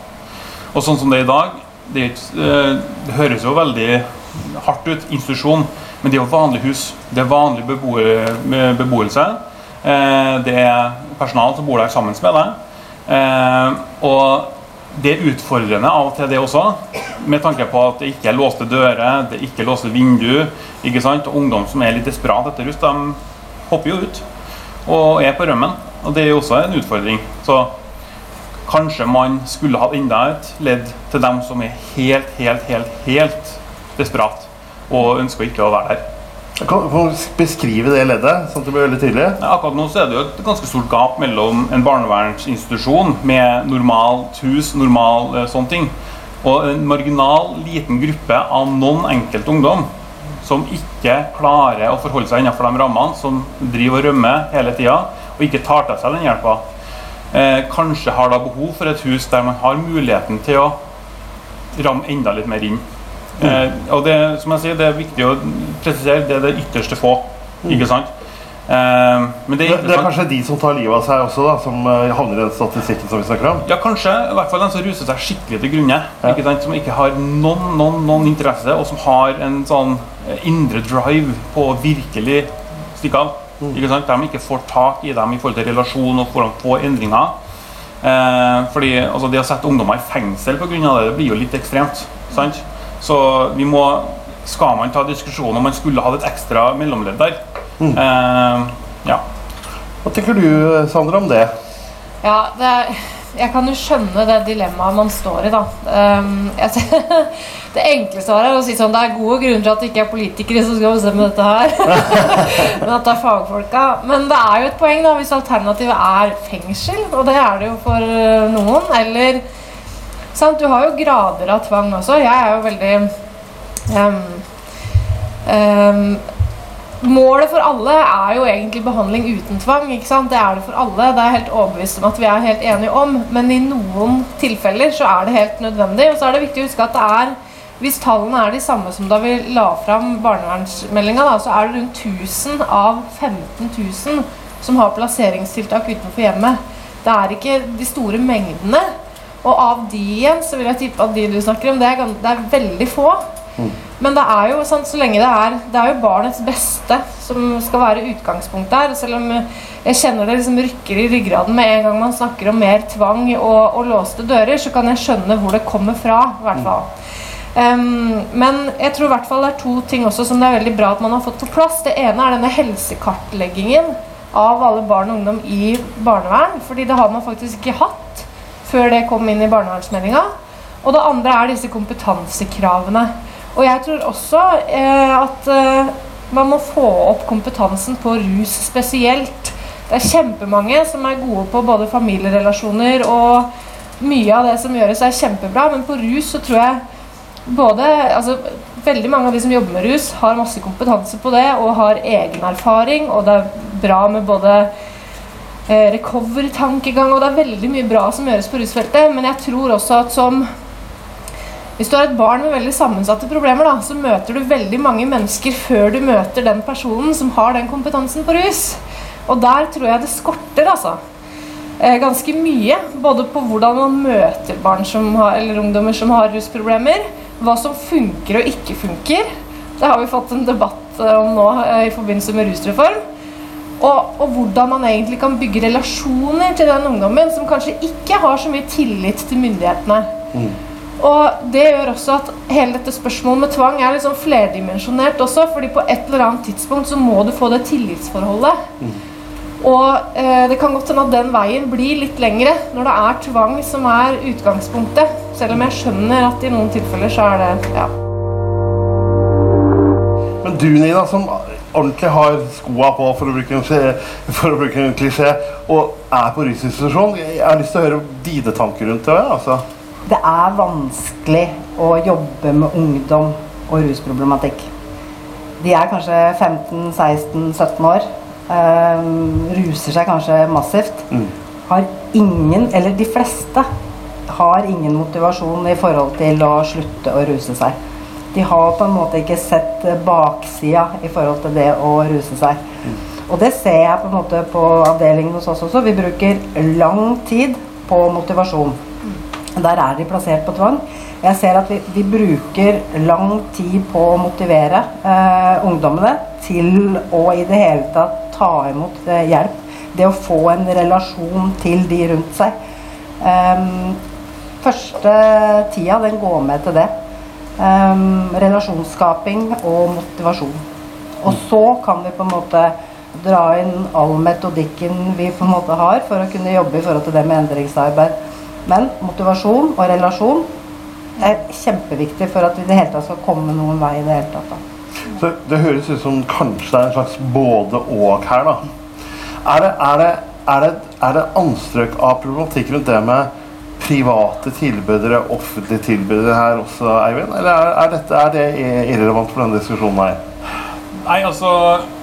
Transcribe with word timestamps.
Og 0.75 0.83
sånn 0.87 0.99
som 0.99 1.11
det 1.11 1.21
er 1.21 1.27
i 1.27 1.31
dag, 1.31 1.55
det, 1.95 2.09
eh, 2.35 2.73
det 3.07 3.17
høres 3.19 3.47
jo 3.47 3.55
veldig 3.55 3.89
hardt 4.67 4.87
ut, 4.91 5.07
institusjon, 5.11 5.67
men 6.03 6.11
det 6.11 6.19
er 6.19 6.23
jo 6.23 6.31
vanlig 6.31 6.63
hus. 6.67 6.85
Det 7.11 7.23
er 7.23 7.31
vanlig 7.31 7.67
beboer, 7.67 8.31
beboelse. 8.79 9.27
Eh, 9.85 10.39
Det 10.45 10.55
er 10.55 10.93
personal 11.19 11.55
som 11.55 11.67
bor 11.67 11.79
der 11.79 11.89
sammen 11.89 12.15
med 12.23 12.35
deg. 12.35 12.55
Eh, 13.09 13.75
Og 14.03 14.60
det 14.99 15.13
er 15.13 15.29
utfordrende 15.31 15.89
av 15.89 16.09
og 16.09 16.17
til 16.17 16.29
det 16.31 16.41
også, 16.41 16.65
med 17.31 17.43
tanke 17.45 17.67
på 17.71 17.83
at 17.89 18.03
det 18.03 18.11
ikke 18.15 18.31
er 18.33 18.37
låste 18.37 18.67
dører, 18.69 19.29
det 19.31 19.39
er 19.39 19.47
ikke 19.47 19.67
låste 19.69 19.91
vindu. 19.93 20.47
Og 20.81 21.35
ungdom 21.37 21.67
som 21.69 21.83
er 21.83 21.95
litt 21.95 22.09
desperat 22.09 22.49
etter 22.51 22.67
rus, 22.67 22.79
de 22.81 23.13
hopper 23.71 23.91
jo 23.91 24.01
ut 24.01 24.23
og 24.91 25.23
er 25.23 25.37
på 25.37 25.47
rømmen. 25.47 25.77
Og 26.05 26.15
det 26.17 26.25
er 26.25 26.31
jo 26.33 26.39
også 26.41 26.63
en 26.65 26.79
utfordring. 26.81 27.21
Så 27.45 27.59
kanskje 28.71 29.07
man 29.07 29.41
skulle 29.47 29.79
hatt 29.79 29.95
enda 29.95 30.23
et 30.33 30.55
ledd 30.65 30.89
til 31.13 31.23
dem 31.23 31.43
som 31.47 31.63
er 31.63 31.77
helt, 31.95 32.31
helt, 32.39 32.65
helt, 32.71 33.03
helt 33.07 33.59
desperat 33.99 34.47
og 34.91 35.21
ønsker 35.21 35.47
ikke 35.47 35.67
å 35.67 35.75
være 35.75 35.95
der. 35.95 36.20
Kan 36.59 36.83
du 36.85 37.13
beskrive 37.39 37.93
det 37.95 38.03
leddet, 38.05 38.51
sånn 38.53 38.61
at 38.61 38.67
det 38.69 38.73
blir 38.75 38.85
veldig 38.85 38.99
tydelig? 39.01 39.29
Ja, 39.41 39.55
Akkurat 39.55 39.79
nå 39.79 39.87
så 39.89 40.03
er 40.03 40.11
det 40.11 40.19
jo 40.19 40.25
et 40.27 40.43
ganske 40.45 40.69
stort 40.69 40.91
gap 40.93 41.17
mellom 41.23 41.63
en 41.73 41.85
barnevernsinstitusjon 41.87 43.15
med 43.27 43.71
normalt 43.71 44.43
hus, 44.45 44.75
normal 44.77 45.39
eh, 45.41 45.47
sånne 45.49 45.73
ting, 45.73 45.89
og 46.45 46.69
en 46.69 46.85
marginal 46.89 47.55
liten 47.65 48.01
gruppe 48.03 48.37
av 48.37 48.69
noen 48.75 49.09
enkelt 49.15 49.49
ungdom 49.49 49.87
som 50.45 50.67
ikke 50.75 51.17
klarer 51.37 51.89
å 51.93 51.99
forholde 52.03 52.29
seg 52.29 52.43
innenfor 52.43 52.69
de 52.69 52.83
rammene, 52.83 53.17
som 53.17 53.43
driver 53.61 54.03
og 54.03 54.11
rømmer 54.11 54.47
hele 54.55 54.75
tida 54.77 54.99
og 55.37 55.45
ikke 55.47 55.63
tar 55.65 55.87
til 55.89 56.01
seg 56.03 56.17
den 56.17 56.27
hjelpa. 56.29 56.59
Eh, 57.33 57.61
kanskje 57.73 58.13
har 58.13 58.33
da 58.33 58.41
behov 58.43 58.75
for 58.77 58.91
et 58.91 59.01
hus 59.07 59.29
der 59.31 59.45
man 59.47 59.57
har 59.63 59.79
muligheten 59.81 60.41
til 60.45 60.61
å 60.61 60.71
ramme 61.81 62.09
enda 62.11 62.35
litt 62.37 62.51
mer 62.51 62.65
inn. 62.67 62.81
Eh, 63.43 63.71
og 63.95 64.05
det, 64.05 64.17
som 64.43 64.53
jeg 64.57 64.61
sier, 64.67 64.79
det 64.79 64.87
er 64.87 64.97
viktig 64.99 65.25
å 65.27 65.35
presisere, 65.85 66.27
det 66.29 66.37
er 66.37 66.43
det 66.49 66.57
ytterste 66.61 66.99
få. 66.99 67.15
Ikke 67.69 67.89
sant? 67.89 68.09
Eh, 68.71 69.25
men 69.49 69.59
det 69.59 69.67
Det, 69.67 69.79
er 69.79 69.87
det 69.89 69.97
er 69.97 70.03
kanskje 70.05 70.29
de 70.31 70.43
som 70.47 70.59
tar 70.61 70.77
livet 70.79 70.95
av 70.95 71.03
seg 71.07 71.25
også, 71.25 71.47
da, 71.49 71.55
som 71.65 71.87
eh, 71.91 72.13
havner 72.15 72.39
i 72.39 72.43
den 72.45 72.53
statistikken 72.55 73.09
som 73.11 73.19
vi 73.19 73.27
snakker 73.27 73.49
om? 73.51 73.63
Ja, 73.71 73.81
kanskje. 73.83 74.13
I 74.31 74.37
hvert 74.37 74.53
fall 74.53 74.61
den 74.63 74.71
som 74.71 74.85
ruser 74.85 75.09
seg 75.09 75.25
skikkelig 75.27 75.61
til 75.65 75.73
grunne. 75.75 75.99
Ikke 76.31 76.45
sant? 76.47 76.63
Som 76.67 76.77
ikke 76.77 76.95
har 76.95 77.17
noen, 77.19 77.77
noen, 77.81 78.05
noen 78.07 78.29
interesse, 78.31 78.77
og 78.77 78.87
som 78.87 79.01
har 79.07 79.41
en 79.43 79.63
sånn 79.67 79.97
eh, 80.29 80.47
indre 80.51 80.85
drive 80.87 81.35
på 81.57 81.71
å 81.73 81.77
virkelig 81.83 82.45
stikke 83.01 83.25
av. 83.25 83.39
Ikke 83.73 83.91
sant? 83.91 84.07
De 84.09 84.29
ikke 84.29 84.41
får 84.45 84.63
tak 84.71 85.05
i 85.09 85.13
dem 85.17 85.35
i 85.35 85.41
forhold 85.41 85.59
til 85.59 85.67
relasjon 85.73 86.21
og 86.23 86.29
hvordan 86.33 86.53
få 86.63 86.79
endringer. 86.87 87.33
Eh, 88.01 88.59
fordi 88.73 88.95
altså, 89.03 89.29
Det 89.29 89.41
å 89.41 89.45
sette 89.45 89.69
ungdommer 89.69 89.99
i 89.99 90.07
fengsel 90.13 90.57
pga. 90.61 90.69
det, 90.77 91.09
det 91.11 91.17
blir 91.17 91.33
jo 91.35 91.41
litt 91.41 91.57
ekstremt. 91.59 92.07
sant? 92.33 92.63
Så 93.01 93.17
vi 93.57 93.65
må 93.69 93.85
Skal 94.49 94.77
man 94.79 94.91
ta 94.93 95.05
diskusjonen 95.07 95.61
om 95.61 95.67
man 95.69 95.77
skulle 95.77 96.03
hatt 96.03 96.21
et 96.21 96.31
ekstra 96.33 96.71
mellomledd 96.79 97.21
der? 97.21 97.37
Eh, 97.81 98.63
ja. 99.07 99.19
Hva 100.03 100.13
tenker 100.17 100.37
du, 100.37 100.49
Sandra, 100.91 101.21
om 101.21 101.29
det? 101.29 101.45
Ja, 102.25 102.39
det 102.59 102.67
er, 102.67 102.89
jeg 103.39 103.53
kan 103.55 103.69
jo 103.69 103.75
skjønne 103.79 104.25
det 104.29 104.39
dilemmaet 104.49 104.97
man 104.97 105.11
står 105.13 105.47
i, 105.47 105.53
da. 105.53 105.61
Um, 105.87 106.49
jeg, 106.59 106.83
det 107.77 107.85
enkle 107.93 108.25
svaret 108.25 108.51
er 108.51 108.59
å 108.59 108.65
si 108.65 108.75
sånn 108.79 108.93
det 108.93 109.05
er 109.05 109.15
gode 109.19 109.39
grunner 109.45 109.63
til 109.63 109.73
at 109.73 109.85
det 109.85 109.91
ikke 109.91 110.03
er 110.03 110.11
politikere 110.11 110.65
som 110.67 110.77
skal 110.79 110.97
bestemme 110.97 111.29
dette 111.29 111.47
her. 111.47 111.77
Men 112.83 112.95
at 112.97 113.07
det 113.07 113.15
er 113.15 113.23
fagfolka. 113.23 113.85
Men 114.09 114.27
det 114.33 114.41
er 114.41 114.65
jo 114.65 114.71
et 114.73 114.81
poeng 114.81 115.05
da, 115.07 115.15
hvis 115.21 115.33
alternativet 115.37 116.05
er 116.11 116.37
fengsel, 116.49 117.07
og 117.13 117.25
det 117.29 117.39
er 117.39 117.63
det 117.63 117.71
jo 117.71 117.79
for 117.85 118.13
eh, 118.19 118.51
noen. 118.57 118.93
Eller 118.99 119.43
sant, 120.35 120.59
Du 120.59 120.67
har 120.67 120.87
jo 120.87 120.97
grader 120.99 121.49
av 121.49 121.65
tvang 121.67 121.95
også. 121.95 122.19
Jeg 122.21 122.35
er 122.35 122.55
jo 122.55 122.63
veldig 122.67 122.93
um, 123.97 124.21
um, 125.57 126.19
Målet 127.01 127.49
for 127.49 127.65
alle 127.65 127.95
er 127.97 128.35
jo 128.37 128.43
egentlig 128.45 128.83
behandling 128.85 129.29
uten 129.39 129.61
tvang. 129.61 129.93
ikke 129.93 130.07
sant? 130.07 130.31
Det 130.31 130.37
er 130.39 130.59
det 130.59 130.65
for 130.67 130.77
alle. 130.77 131.13
Det 131.15 131.23
er 131.23 131.31
jeg 131.31 131.39
helt 131.39 131.53
overbevist 131.53 131.99
om 131.99 132.11
at 132.11 132.19
vi 132.21 132.27
er 132.29 132.43
helt 132.45 132.63
enige 132.63 132.91
om. 132.93 133.15
Men 133.33 133.51
i 133.51 133.59
noen 133.65 134.19
tilfeller 134.43 134.93
så 134.93 135.07
er 135.09 135.25
det 135.25 135.39
helt 135.39 135.63
nødvendig. 135.65 136.11
Og 136.11 136.19
så 136.19 136.29
er 136.29 136.37
det 136.37 136.43
viktig 136.45 136.61
å 136.61 136.69
huske 136.69 136.85
at 136.85 136.99
det 136.99 137.07
er 137.21 137.33
hvis 137.81 137.97
tallene 137.97 138.37
er 138.45 138.53
de 138.53 138.61
samme 138.61 138.91
som 138.93 139.07
da 139.09 139.17
vi 139.23 139.39
la 139.57 139.71
fram 139.87 140.19
barnevernsmeldinga, 140.21 141.39
så 141.41 141.55
er 141.57 141.69
det 141.71 141.79
rundt 141.79 142.01
1000 142.05 142.61
av 142.69 142.99
15 143.17 143.71
000 143.79 144.25
som 144.61 144.77
har 144.77 144.93
plasseringstiltak 144.99 145.89
utenfor 145.89 146.21
hjemmet. 146.21 146.59
Det 147.05 147.15
er 147.15 147.33
ikke 147.33 147.55
de 147.79 147.87
store 147.89 148.21
mengdene. 148.21 148.83
Og 149.41 149.53
av 149.53 149.85
de 149.93 150.01
igjen 150.21 150.43
så 150.45 150.59
vil 150.59 150.69
jeg 150.69 150.81
tippe 150.85 151.05
at 151.05 151.15
de 151.17 151.29
du 151.33 151.39
snakker 151.41 151.73
om, 151.73 151.79
det 151.81 151.89
er, 151.89 152.17
det 152.23 152.33
er 152.33 152.49
veldig 152.53 152.89
få. 152.91 153.13
Men 154.01 154.15
det 154.17 154.23
er 154.33 154.53
jo 154.55 154.61
sant, 154.65 154.89
så 154.89 154.97
lenge 154.97 155.19
det 155.21 155.29
er 155.29 155.57
Det 155.73 155.77
er 155.77 155.91
jo 155.91 156.01
barnets 156.01 156.41
beste 156.45 156.97
som 157.21 157.59
skal 157.63 157.83
være 157.83 158.07
utgangspunktet 158.15 158.77
her. 158.77 158.95
Selv 158.97 159.19
om 159.19 159.27
jeg 159.31 159.99
kjenner 160.01 160.27
det 160.27 160.39
liksom 160.41 160.57
rykker 160.61 161.03
i 161.03 161.09
ryggraden 161.13 161.57
med 161.57 161.75
en 161.75 161.85
gang 161.87 161.99
man 162.01 162.17
snakker 162.17 162.51
om 162.51 162.59
mer 162.59 162.83
tvang 162.91 163.29
og, 163.37 163.77
og 163.79 163.91
låste 163.91 164.25
dører, 164.27 164.57
så 164.59 164.73
kan 164.75 164.89
jeg 164.91 165.03
skjønne 165.05 165.37
hvor 165.43 165.55
det 165.55 165.67
kommer 165.69 165.99
fra. 165.99 166.23
I 166.41 166.49
hvert 166.49 166.65
fall. 166.67 166.89
Um, 167.51 168.21
men 168.39 168.61
jeg 168.79 168.95
tror 168.95 169.09
i 169.09 169.13
hvert 169.13 169.27
fall 169.27 169.45
det 169.45 169.53
er 169.53 169.63
to 169.63 169.73
ting 169.91 170.05
også 170.07 170.23
som 170.29 170.39
det 170.39 170.47
er 170.47 170.61
veldig 170.61 170.75
bra 170.79 170.93
at 170.95 171.01
man 171.03 171.17
har 171.17 171.25
fått 171.25 171.43
på 171.45 171.51
plass. 171.55 171.83
Det 171.87 171.97
ene 171.99 172.25
er 172.25 172.37
denne 172.37 172.53
helsekartleggingen 172.57 173.91
av 174.31 174.63
alle 174.63 174.85
barn 174.87 175.11
og 175.11 175.21
ungdom 175.21 175.41
i 175.45 175.75
barnevern. 176.07 176.61
fordi 176.67 176.85
det 176.87 176.97
har 176.97 177.11
man 177.11 177.27
faktisk 177.27 177.59
ikke 177.59 177.79
hatt 177.83 178.10
før 178.71 178.91
det 178.93 179.07
kom 179.11 179.29
inn 179.29 179.43
i 179.43 179.51
barnevernsmeldinga. 179.51 180.23
Og 180.85 180.95
det 180.97 181.03
andre 181.05 181.35
er 181.37 181.51
disse 181.53 181.69
kompetansekravene. 181.73 183.05
Og 183.57 183.65
jeg 183.67 183.83
tror 183.85 184.07
også 184.09 184.45
eh, 184.71 185.17
at 185.17 185.51
eh, 185.51 185.91
man 186.37 186.53
må 186.53 186.61
få 186.63 186.87
opp 187.11 187.27
kompetansen 187.29 187.99
på 188.01 188.15
rus 188.23 188.53
spesielt. 188.69 189.53
Det 189.91 189.99
er 189.99 190.07
kjempemange 190.07 190.85
som 190.87 191.05
er 191.09 191.19
gode 191.19 191.49
på 191.51 191.63
både 191.67 191.91
familierelasjoner 191.91 193.03
og 193.11 193.51
mye 194.07 194.33
av 194.33 194.47
det 194.47 194.57
som 194.63 194.75
gjøres, 194.77 195.03
er 195.03 195.17
kjempebra. 195.17 195.67
Men 195.75 195.85
på 195.85 195.99
rus 195.99 196.31
så 196.33 196.41
tror 196.45 196.61
jeg 196.63 197.55
både 197.59 197.93
altså, 198.17 198.39
Veldig 198.81 199.11
mange 199.13 199.29
av 199.29 199.35
de 199.37 199.41
som 199.45 199.51
jobber 199.53 199.75
med 199.77 199.85
rus, 199.85 200.07
har 200.23 200.39
masse 200.39 200.61
kompetanse 200.65 201.19
på 201.21 201.29
det 201.35 201.45
og 201.61 201.75
har 201.77 201.99
egen 202.01 202.45
erfaring. 202.49 203.11
Og 203.13 203.27
det 203.27 203.35
er 203.35 203.67
bra 203.83 203.99
med 204.09 204.25
både 204.25 204.55
recovery-tankegang, 205.69 207.13
og 207.13 207.21
det 207.21 207.29
er 207.29 207.39
veldig 207.45 207.69
mye 207.71 207.87
bra 207.91 208.07
som 208.15 208.27
gjøres 208.27 208.49
på 208.51 208.59
rusfeltet. 208.63 209.13
Men 209.15 209.29
jeg 209.29 209.45
tror 209.45 209.77
også 209.77 210.01
at 210.01 210.15
som 210.15 210.41
hvis 211.81 211.89
du 211.89 211.95
har 211.97 212.11
et 212.11 212.17
barn 212.19 212.43
med 212.45 212.53
veldig 212.53 212.75
sammensatte 212.77 213.25
problemer, 213.31 213.65
da, 213.65 213.79
så 213.81 213.95
møter 213.97 214.37
du 214.37 214.43
veldig 214.45 214.81
mange 214.85 215.07
mennesker 215.09 215.55
før 215.57 215.95
du 215.95 216.03
møter 216.05 216.45
den 216.45 216.61
personen 216.67 217.15
som 217.17 217.31
har 217.39 217.55
den 217.57 217.71
kompetansen 217.71 218.27
på 218.27 218.35
rus. 218.37 218.75
Og 219.33 219.41
der 219.41 219.71
tror 219.73 219.87
jeg 219.89 220.03
det 220.03 220.11
skorter, 220.13 220.69
altså. 220.69 220.99
Eh, 221.81 221.97
ganske 222.03 222.35
mye. 222.37 222.77
Både 223.01 223.25
på 223.33 223.41
hvordan 223.49 223.81
man 223.81 223.97
møter 224.05 224.61
barn 224.61 224.85
har, 225.17 225.39
eller 225.39 225.63
ungdommer 225.63 225.97
som 225.97 226.13
har 226.13 226.29
rusproblemer. 226.35 227.07
Hva 227.41 227.57
som 227.57 227.73
funker 227.73 228.43
og 228.43 228.53
ikke 228.53 228.77
funker. 228.77 229.33
Det 229.81 229.89
har 229.89 229.97
vi 230.03 230.13
fått 230.13 230.37
en 230.37 230.45
debatt 230.45 231.01
eh, 231.01 231.17
om 231.17 231.33
nå 231.33 231.49
eh, 231.65 231.87
i 231.87 231.95
forbindelse 231.97 232.37
med 232.37 232.51
rusreform. 232.51 233.01
Og, 233.81 234.17
og, 234.21 234.27
hvordan 234.35 234.69
man 234.75 234.85
egentlig 234.85 235.17
kan 235.21 235.39
bygge 235.41 235.63
relasjoner 235.65 236.57
til 236.57 236.69
den 236.69 236.89
ungdommen 236.91 237.31
som 237.33 237.47
kanskje 237.49 237.79
ikke 237.81 238.19
har 238.21 238.37
så 238.37 238.53
mye 238.53 238.67
tillit 238.69 239.25
til 239.29 239.41
myndighetene. 239.41 240.03
Mm. 240.35 240.51
Og 241.01 241.47
det 241.53 241.63
gjør 241.65 241.95
også 241.95 242.17
at 242.19 242.33
hele 242.53 242.75
dette 242.77 242.93
spørsmålet 242.93 243.47
med 243.47 243.55
tvang 243.55 243.79
er 243.81 243.95
liksom 243.95 244.19
flerdimensjonert 244.21 245.21
også. 245.21 245.47
fordi 245.55 245.71
på 245.73 245.81
et 245.89 246.11
eller 246.11 246.27
annet 246.27 246.45
tidspunkt 246.45 246.89
så 246.89 246.97
må 246.97 247.23
du 247.25 247.33
få 247.33 247.49
det 247.49 247.63
tillitsforholdet. 247.71 248.67
Mm. 248.81 248.93
Og 249.65 250.17
eh, 250.17 250.49
det 250.49 250.59
kan 250.61 250.73
godt 250.73 250.89
hende 250.89 251.03
at 251.05 251.13
den 251.13 251.33
veien 251.33 251.67
blir 251.73 251.99
litt 252.01 252.21
lengre 252.21 252.53
når 252.77 252.87
det 252.87 252.95
er 253.07 253.19
tvang 253.27 253.59
som 253.65 253.89
er 253.89 254.21
utgangspunktet. 254.31 255.17
Selv 255.37 255.57
om 255.57 255.65
jeg 255.67 255.77
skjønner 255.81 256.29
at 256.31 256.45
i 256.45 256.53
noen 256.53 256.71
tilfeller 256.73 257.13
så 257.13 257.29
er 257.33 257.43
det 257.45 257.75
ja. 257.77 257.89
Men 260.45 260.57
du, 260.61 260.69
Nina, 260.73 261.05
som 261.09 261.29
ordentlig 261.73 262.11
har 262.11 262.39
skoa 262.57 262.93
på, 262.97 263.11
for 263.19 263.31
å 263.31 263.35
bruke 263.35 263.59
en, 263.59 263.99
for 264.39 264.55
å 264.55 264.61
bruke 264.61 264.81
en 264.83 264.97
klisjé, 264.99 265.35
og 265.71 265.99
er 266.11 266.33
på 266.35 266.47
rusinstitusjon, 266.49 267.19
jeg 267.21 267.45
har 267.45 267.61
lyst 267.61 267.77
til 267.77 267.83
å 267.83 267.85
høre 267.89 268.01
dine 268.27 268.57
tanker 268.57 268.91
rundt 268.91 269.07
det. 269.07 269.21
altså 269.21 269.61
det 270.09 270.19
er 270.27 270.55
vanskelig 270.57 271.45
å 271.81 271.93
jobbe 272.03 272.53
med 272.57 272.77
ungdom 272.79 273.33
og 273.71 273.85
rusproblematikk. 273.85 274.63
De 275.61 275.75
er 275.77 275.91
kanskje 275.91 276.17
15-16-17 276.41 277.87
år. 277.91 278.07
Um, 278.51 279.51
ruser 279.55 279.95
seg 279.95 280.09
kanskje 280.09 280.41
massivt. 280.51 281.05
Mm. 281.13 281.29
Har 281.69 281.85
ingen, 282.17 282.67
eller 282.75 282.97
de 282.99 283.07
fleste, 283.07 283.63
har 284.41 284.67
ingen 284.67 284.97
motivasjon 284.97 285.69
i 285.71 285.77
forhold 285.79 286.17
til 286.19 286.43
å 286.43 286.55
slutte 286.67 287.15
å 287.15 287.23
ruse 287.29 287.55
seg. 287.59 287.77
De 288.35 288.43
har 288.47 288.77
på 288.79 288.87
en 288.87 288.95
måte 288.95 289.21
ikke 289.23 289.39
sett 289.41 289.87
baksida 290.07 290.87
i 291.03 291.09
forhold 291.11 291.43
til 291.45 291.57
det 291.57 291.71
å 291.83 291.97
ruse 292.07 292.37
seg. 292.39 292.61
Mm. 292.85 292.99
Og 293.31 293.39
det 293.39 293.51
ser 293.55 293.83
jeg 293.85 293.99
på 294.03 294.09
en 294.11 294.17
måte 294.17 294.45
på 294.53 294.63
avdelingen 294.87 295.35
hos 295.37 295.49
oss 295.51 295.63
også. 295.67 295.83
Vi 295.87 295.95
bruker 295.99 296.41
lang 296.79 297.21
tid 297.27 297.55
på 297.89 297.99
motivasjon. 298.15 298.73
Der 299.61 299.83
er 299.83 299.97
de 299.99 300.07
plassert 300.07 300.45
på 300.47 300.55
tvang. 300.55 300.79
Jeg 301.21 301.37
ser 301.37 301.59
at 301.61 301.71
vi, 301.71 301.79
vi 301.95 302.03
bruker 302.07 302.79
lang 303.05 303.43
tid 303.55 303.83
på 303.93 304.05
å 304.15 304.19
motivere 304.21 304.81
eh, 305.05 305.67
ungdommene 305.69 306.15
til 306.47 306.97
å 307.13 307.25
i 307.35 307.45
det 307.45 307.59
hele 307.61 307.91
tatt 307.95 308.31
ta 308.35 308.53
imot 308.71 309.03
eh, 309.07 309.27
hjelp. 309.29 309.59
Det 309.99 310.07
å 310.07 310.15
få 310.15 310.39
en 310.55 310.65
relasjon 310.81 311.53
til 311.61 311.85
de 311.91 312.01
rundt 312.13 312.35
seg. 312.39 312.67
Um, 313.21 313.97
første 314.65 315.13
tida 315.75 315.99
den 316.07 316.17
går 316.23 316.41
med 316.47 316.63
til 316.65 316.79
det. 316.79 316.87
Um, 317.61 318.31
relasjonsskaping 318.41 319.51
og 319.69 319.91
motivasjon. 319.99 320.53
Og 321.29 321.35
så 321.51 321.65
kan 321.85 321.99
vi 322.07 322.13
på 322.17 322.25
en 322.25 322.31
måte 322.33 322.63
dra 323.21 323.43
inn 323.61 323.85
all 323.93 324.15
metodikken 324.23 325.11
vi 325.19 325.27
på 325.29 325.45
en 325.45 325.53
måte 325.53 325.77
har 325.77 326.01
for 326.09 326.23
å 326.23 326.31
kunne 326.33 326.55
jobbe 326.55 326.79
i 326.79 326.85
forhold 326.87 327.05
til 327.05 327.17
det 327.19 327.25
med 327.29 327.43
endringsarbeid. 327.43 328.17
Men 328.71 328.89
motivasjon 329.05 329.75
og 329.75 329.83
relasjon 329.93 330.45
er 331.21 331.43
kjempeviktig 331.53 332.31
for 332.33 332.49
at 332.49 332.57
vi 332.57 332.65
i 332.65 332.71
det 332.71 332.79
hele 332.79 332.93
tatt 332.95 333.11
skal 333.11 333.21
komme 333.27 333.53
noen 333.53 333.81
vei. 333.83 333.99
i 333.99 334.05
Det 334.07 334.15
hele 334.15 334.33
tatt. 334.33 334.55
Da. 334.55 334.61
Så 335.21 335.33
det 335.51 335.61
høres 335.61 335.91
ut 335.91 336.01
som 336.01 336.23
kanskje 336.31 336.71
det 336.71 336.81
er 336.81 336.87
en 336.87 336.97
slags 336.97 337.19
både-og 337.35 338.25
her, 338.31 338.49
da. 338.49 338.57
Er 339.51 339.61
det, 339.65 339.71
er, 339.91 340.01
det, 340.01 340.11
er, 340.47 340.65
det, 340.65 340.97
er 341.03 341.13
det, 341.17 341.27
anstrøk 341.41 341.99
av 341.99 342.23
problematikk 342.25 342.73
rundt 342.73 342.89
det 342.89 343.05
med 343.05 343.40
private 343.81 344.53
tilbydere, 344.59 345.23
offentlige 345.33 345.85
tilbydere 345.91 346.35
her 346.37 346.65
også, 346.65 346.91
Eivind? 347.07 347.33
Eller 347.39 347.53
er, 347.53 347.73
er, 347.85 347.95
dette, 347.95 348.25
er 348.25 348.35
det 348.35 348.49
irrelevant 348.93 349.33
for 349.33 349.45
denne 349.45 349.61
diskusjonen 349.61 350.03
her? 350.05 350.19
Nei, 351.01 351.23
altså 351.25 351.49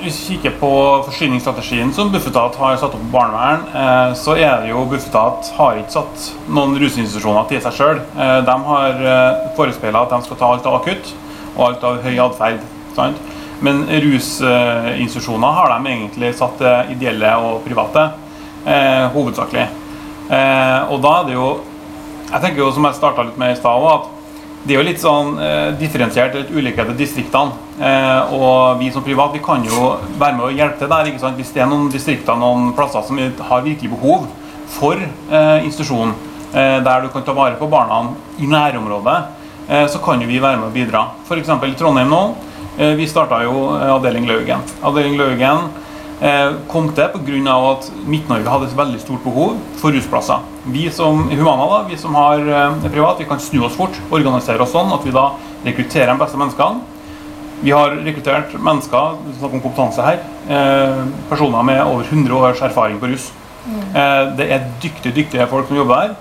Hvis 0.02 0.18
vi 0.26 0.36
kikker 0.36 0.56
på 0.60 0.70
forsyningsstrategien 1.06 1.94
som 1.94 2.10
Bufetat 2.12 2.58
har 2.60 2.80
satt 2.82 2.96
opp 2.96 3.04
på 3.04 3.14
barnevern, 3.14 3.62
eh, 3.70 4.16
så 4.18 4.34
er 4.36 4.64
det 4.64 4.72
jo 4.72 4.86
Bufetat 4.90 5.52
har 5.56 5.78
ikke 5.78 5.94
satt 6.00 6.26
noen 6.50 6.74
rusinstitusjoner 6.82 7.46
til 7.48 7.62
seg 7.64 7.78
sjøl. 7.78 8.02
Eh, 8.18 8.40
de 8.48 8.56
har 8.72 9.06
eh, 9.14 9.46
forespeila 9.56 10.02
at 10.04 10.16
de 10.16 10.20
skal 10.26 10.40
ta 10.42 10.50
alt 10.52 10.68
av 10.68 10.80
akutt 10.80 11.14
og 11.54 11.64
alt 11.70 11.86
av 11.88 12.02
høy 12.04 12.18
atferd. 12.26 12.66
Men 13.64 13.84
rusinstitusjoner 13.88 15.56
har 15.60 15.72
de 15.72 15.94
egentlig 15.94 16.34
satt 16.38 16.62
ideelle 16.94 17.32
og 17.46 17.62
private, 17.66 18.10
eh, 18.66 19.06
hovedsakelig. 19.14 19.68
Og 20.28 20.98
da 21.02 21.12
er 21.20 21.28
det 21.30 21.38
jo 21.38 21.48
Jeg 22.28 22.44
tenker 22.44 22.60
jo, 22.60 22.72
som 22.76 22.84
jeg 22.84 22.98
starta 22.98 23.24
litt 23.24 23.38
med 23.40 23.54
i 23.54 23.58
stad, 23.58 23.84
at 23.88 24.08
det 24.68 24.74
er 24.76 24.82
jo 24.82 24.84
litt 24.84 25.00
sånn 25.00 25.38
eh, 25.40 25.70
differensiert, 25.80 26.34
litt 26.36 26.50
ulikhet 26.52 26.90
i 26.92 26.96
distriktene. 27.00 27.56
Eh, 27.80 28.34
og 28.36 28.82
vi 28.82 28.90
som 28.92 29.06
privat 29.06 29.32
vi 29.32 29.40
kan 29.46 29.64
jo 29.64 29.94
være 30.20 30.36
med 30.36 30.44
og 30.50 30.60
hjelpe 30.60 30.82
til 30.82 30.92
der. 30.92 31.08
ikke 31.08 31.24
sant? 31.24 31.40
Hvis 31.40 31.54
det 31.56 31.64
er 31.64 31.70
noen 31.72 31.88
distrikter 31.94 32.36
noen 32.36 32.74
plasser 32.76 33.06
som 33.08 33.22
har 33.22 33.64
virkelig 33.64 33.94
behov 33.94 34.28
for 34.76 35.00
eh, 35.00 35.64
institusjonen, 35.64 36.12
eh, 36.52 36.82
der 36.84 37.06
du 37.06 37.10
kan 37.14 37.24
ta 37.24 37.38
vare 37.38 37.56
på 37.56 37.70
barna 37.72 38.02
i 38.44 38.50
nærområdet, 38.52 39.18
eh, 39.70 39.88
så 39.88 40.04
kan 40.04 40.20
jo 40.20 40.28
vi 40.28 40.44
være 40.44 40.60
med 40.60 40.68
og 40.68 40.76
bidra. 40.76 41.08
F.eks. 41.30 41.48
i 41.48 41.80
Trondheim 41.80 42.12
nå. 42.12 42.24
Eh, 42.76 42.92
vi 43.00 43.08
starta 43.08 43.40
jo 43.48 43.70
avdeling 43.96 44.28
Laugen. 44.28 44.68
Avdeling 44.84 45.16
Laugen 45.16 45.70
eh, 45.72 45.87
kom 46.68 46.88
til 46.98 47.12
pga. 47.14 47.56
at 47.72 47.90
Midt-Norge 48.10 48.50
hadde 48.50 48.66
et 48.66 48.78
veldig 48.78 49.00
stort 49.00 49.24
behov 49.24 49.58
for 49.78 49.94
rusplasser. 49.94 50.42
Vi 50.66 50.90
som 50.90 51.30
Humana 51.30 51.68
da, 51.70 51.82
vi 51.88 51.98
som 51.98 52.16
har 52.16 52.42
eh, 52.42 52.90
privat, 52.90 53.20
vi 53.20 53.28
kan 53.30 53.40
snu 53.40 53.64
oss 53.66 53.76
fort, 53.78 53.94
organisere 54.10 54.64
oss 54.64 54.74
sånn 54.74 54.92
at 54.94 55.06
vi 55.06 55.14
da 55.14 55.30
rekrutterer 55.66 56.14
de 56.14 56.22
beste 56.24 56.40
menneskene. 56.42 56.82
Vi 57.62 57.74
har 57.74 57.96
rekruttert 58.06 58.54
mennesker 58.62 59.18
snakk 59.40 59.54
om 59.54 59.62
kompetanse 59.62 60.02
her, 60.06 60.20
eh, 60.50 61.04
personer 61.30 61.64
med 61.64 61.82
over 61.86 62.04
100 62.04 62.34
års 62.34 62.62
erfaring 62.62 63.00
på 63.00 63.14
rus. 63.14 63.32
Eh, 63.68 64.36
det 64.38 64.52
er 64.52 64.68
dyktige, 64.82 65.14
dyktige 65.14 65.48
folk 65.48 65.68
som 65.68 65.78
jobber 65.78 65.96
her. 66.02 66.16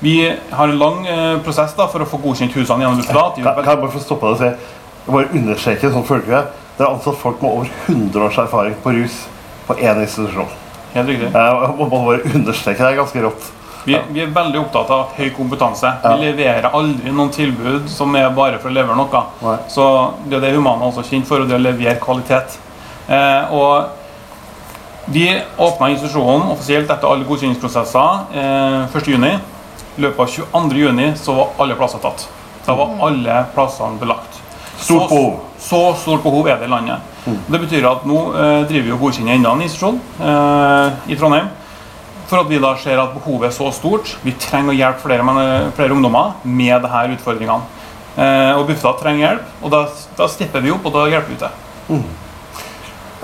Vi 0.00 0.32
har 0.50 0.68
en 0.68 0.78
lang 0.78 1.06
eh, 1.06 1.38
prosess 1.42 1.74
da, 1.74 1.86
for 1.86 2.02
å 2.02 2.08
få 2.08 2.18
godkjent 2.22 2.54
husene 2.54 2.84
gjennom 2.84 2.98
Bufetat. 3.00 3.38
Kan, 3.42 3.64
jeg 3.64 3.80
bare 3.82 3.94
få 3.94 4.02
stoppe 4.02 4.30
deg 4.30 4.34
og 4.34 4.42
si 4.42 5.12
bare 5.14 5.30
understreke 5.36 5.90
sånn 5.92 6.06
følgende. 6.06 6.44
Det 6.76 6.82
er 6.82 6.90
ansatt 6.90 7.18
folk 7.20 7.42
med 7.42 7.50
over 7.50 7.68
100 7.86 8.24
års 8.26 8.38
erfaring 8.42 8.74
på 8.82 8.92
rus 8.96 9.20
på 9.66 9.76
én 9.78 10.00
institusjon. 10.02 10.48
Helt 10.94 11.08
riktig. 11.08 11.28
Jeg 11.34 11.74
må 11.78 11.86
bare 11.90 12.22
understreke 12.34 12.82
det. 12.82 12.88
er 12.92 12.98
ganske 12.98 13.22
rått. 13.22 13.50
Vi, 13.84 13.96
vi 14.16 14.22
er 14.24 14.30
veldig 14.32 14.60
opptatt 14.62 14.90
av 14.94 15.10
høy 15.18 15.28
kompetanse. 15.36 15.90
Ja. 16.02 16.14
Vi 16.16 16.30
leverer 16.30 16.70
aldri 16.72 17.12
noen 17.12 17.32
tilbud 17.34 17.90
som 17.92 18.14
er 18.16 18.30
bare 18.34 18.58
for 18.62 18.72
å 18.72 18.74
levere 18.74 18.96
noe. 18.96 19.22
Nei. 19.44 19.56
Så 19.70 19.84
det 20.24 20.38
er 20.38 20.46
det 20.46 20.54
Humana 20.56 20.88
også 20.88 21.04
kjent 21.04 21.28
for, 21.28 21.44
og 21.44 21.50
det 21.50 21.58
å 21.58 21.62
levere 21.62 21.98
kvalitet. 22.02 22.56
Eh, 23.06 23.52
og 23.52 25.12
vi 25.12 25.26
åpna 25.60 25.90
institusjonen 25.92 26.48
offisielt 26.54 26.88
etter 26.88 27.10
alle 27.10 27.28
godkjenningsprosesser 27.28 28.38
eh, 28.40 28.86
1.6. 28.88 29.50
I 29.98 30.02
løpet 30.06 30.22
av 30.24 30.32
22.6 30.56 31.20
så 31.26 31.36
var 31.36 31.52
alle 31.60 31.76
plasser 31.78 32.00
tatt. 32.02 32.24
Da 32.64 32.74
var 32.78 32.96
alle 33.04 33.42
plassene 33.54 34.00
belagt. 34.00 34.33
Stort 34.78 35.08
behov. 35.08 35.34
Så 35.60 35.80
stort 36.02 36.22
behov 36.22 36.48
er 36.48 36.58
det 36.60 36.66
i 36.68 36.72
landet. 36.72 37.10
Det 37.24 37.60
betyr 37.60 37.86
at 37.88 38.02
nå 38.08 38.18
eh, 38.34 38.64
driver 38.68 38.88
vi 38.88 38.92
og 38.92 39.00
godkjenner 39.06 39.38
enda 39.38 39.52
en 39.54 39.62
institusjon 39.64 40.00
eh, 40.20 40.98
i 41.08 41.16
Trondheim. 41.16 41.46
For 42.28 42.40
at 42.40 42.48
vi 42.50 42.58
da 42.60 42.74
ser 42.80 43.00
at 43.00 43.14
behovet 43.14 43.50
er 43.50 43.54
så 43.56 43.70
stort. 43.72 44.16
Vi 44.24 44.32
trenger 44.40 44.72
å 44.72 44.76
hjelpe 44.76 45.04
flere, 45.04 45.24
men- 45.24 45.70
flere 45.76 45.92
ungdommer 45.96 46.34
med 46.44 46.82
disse 46.84 47.04
utfordringene. 47.16 47.62
Eh, 48.16 48.52
og 48.58 48.66
Bufetat 48.68 49.00
trenger 49.02 49.24
hjelp, 49.26 49.48
og 49.62 49.72
da, 49.74 49.80
da 50.18 50.28
stipper 50.30 50.62
vi 50.62 50.70
opp 50.70 50.84
og 50.86 50.92
da 50.94 51.06
hjelper 51.10 51.32
vi 51.32 51.40
til. 51.40 52.04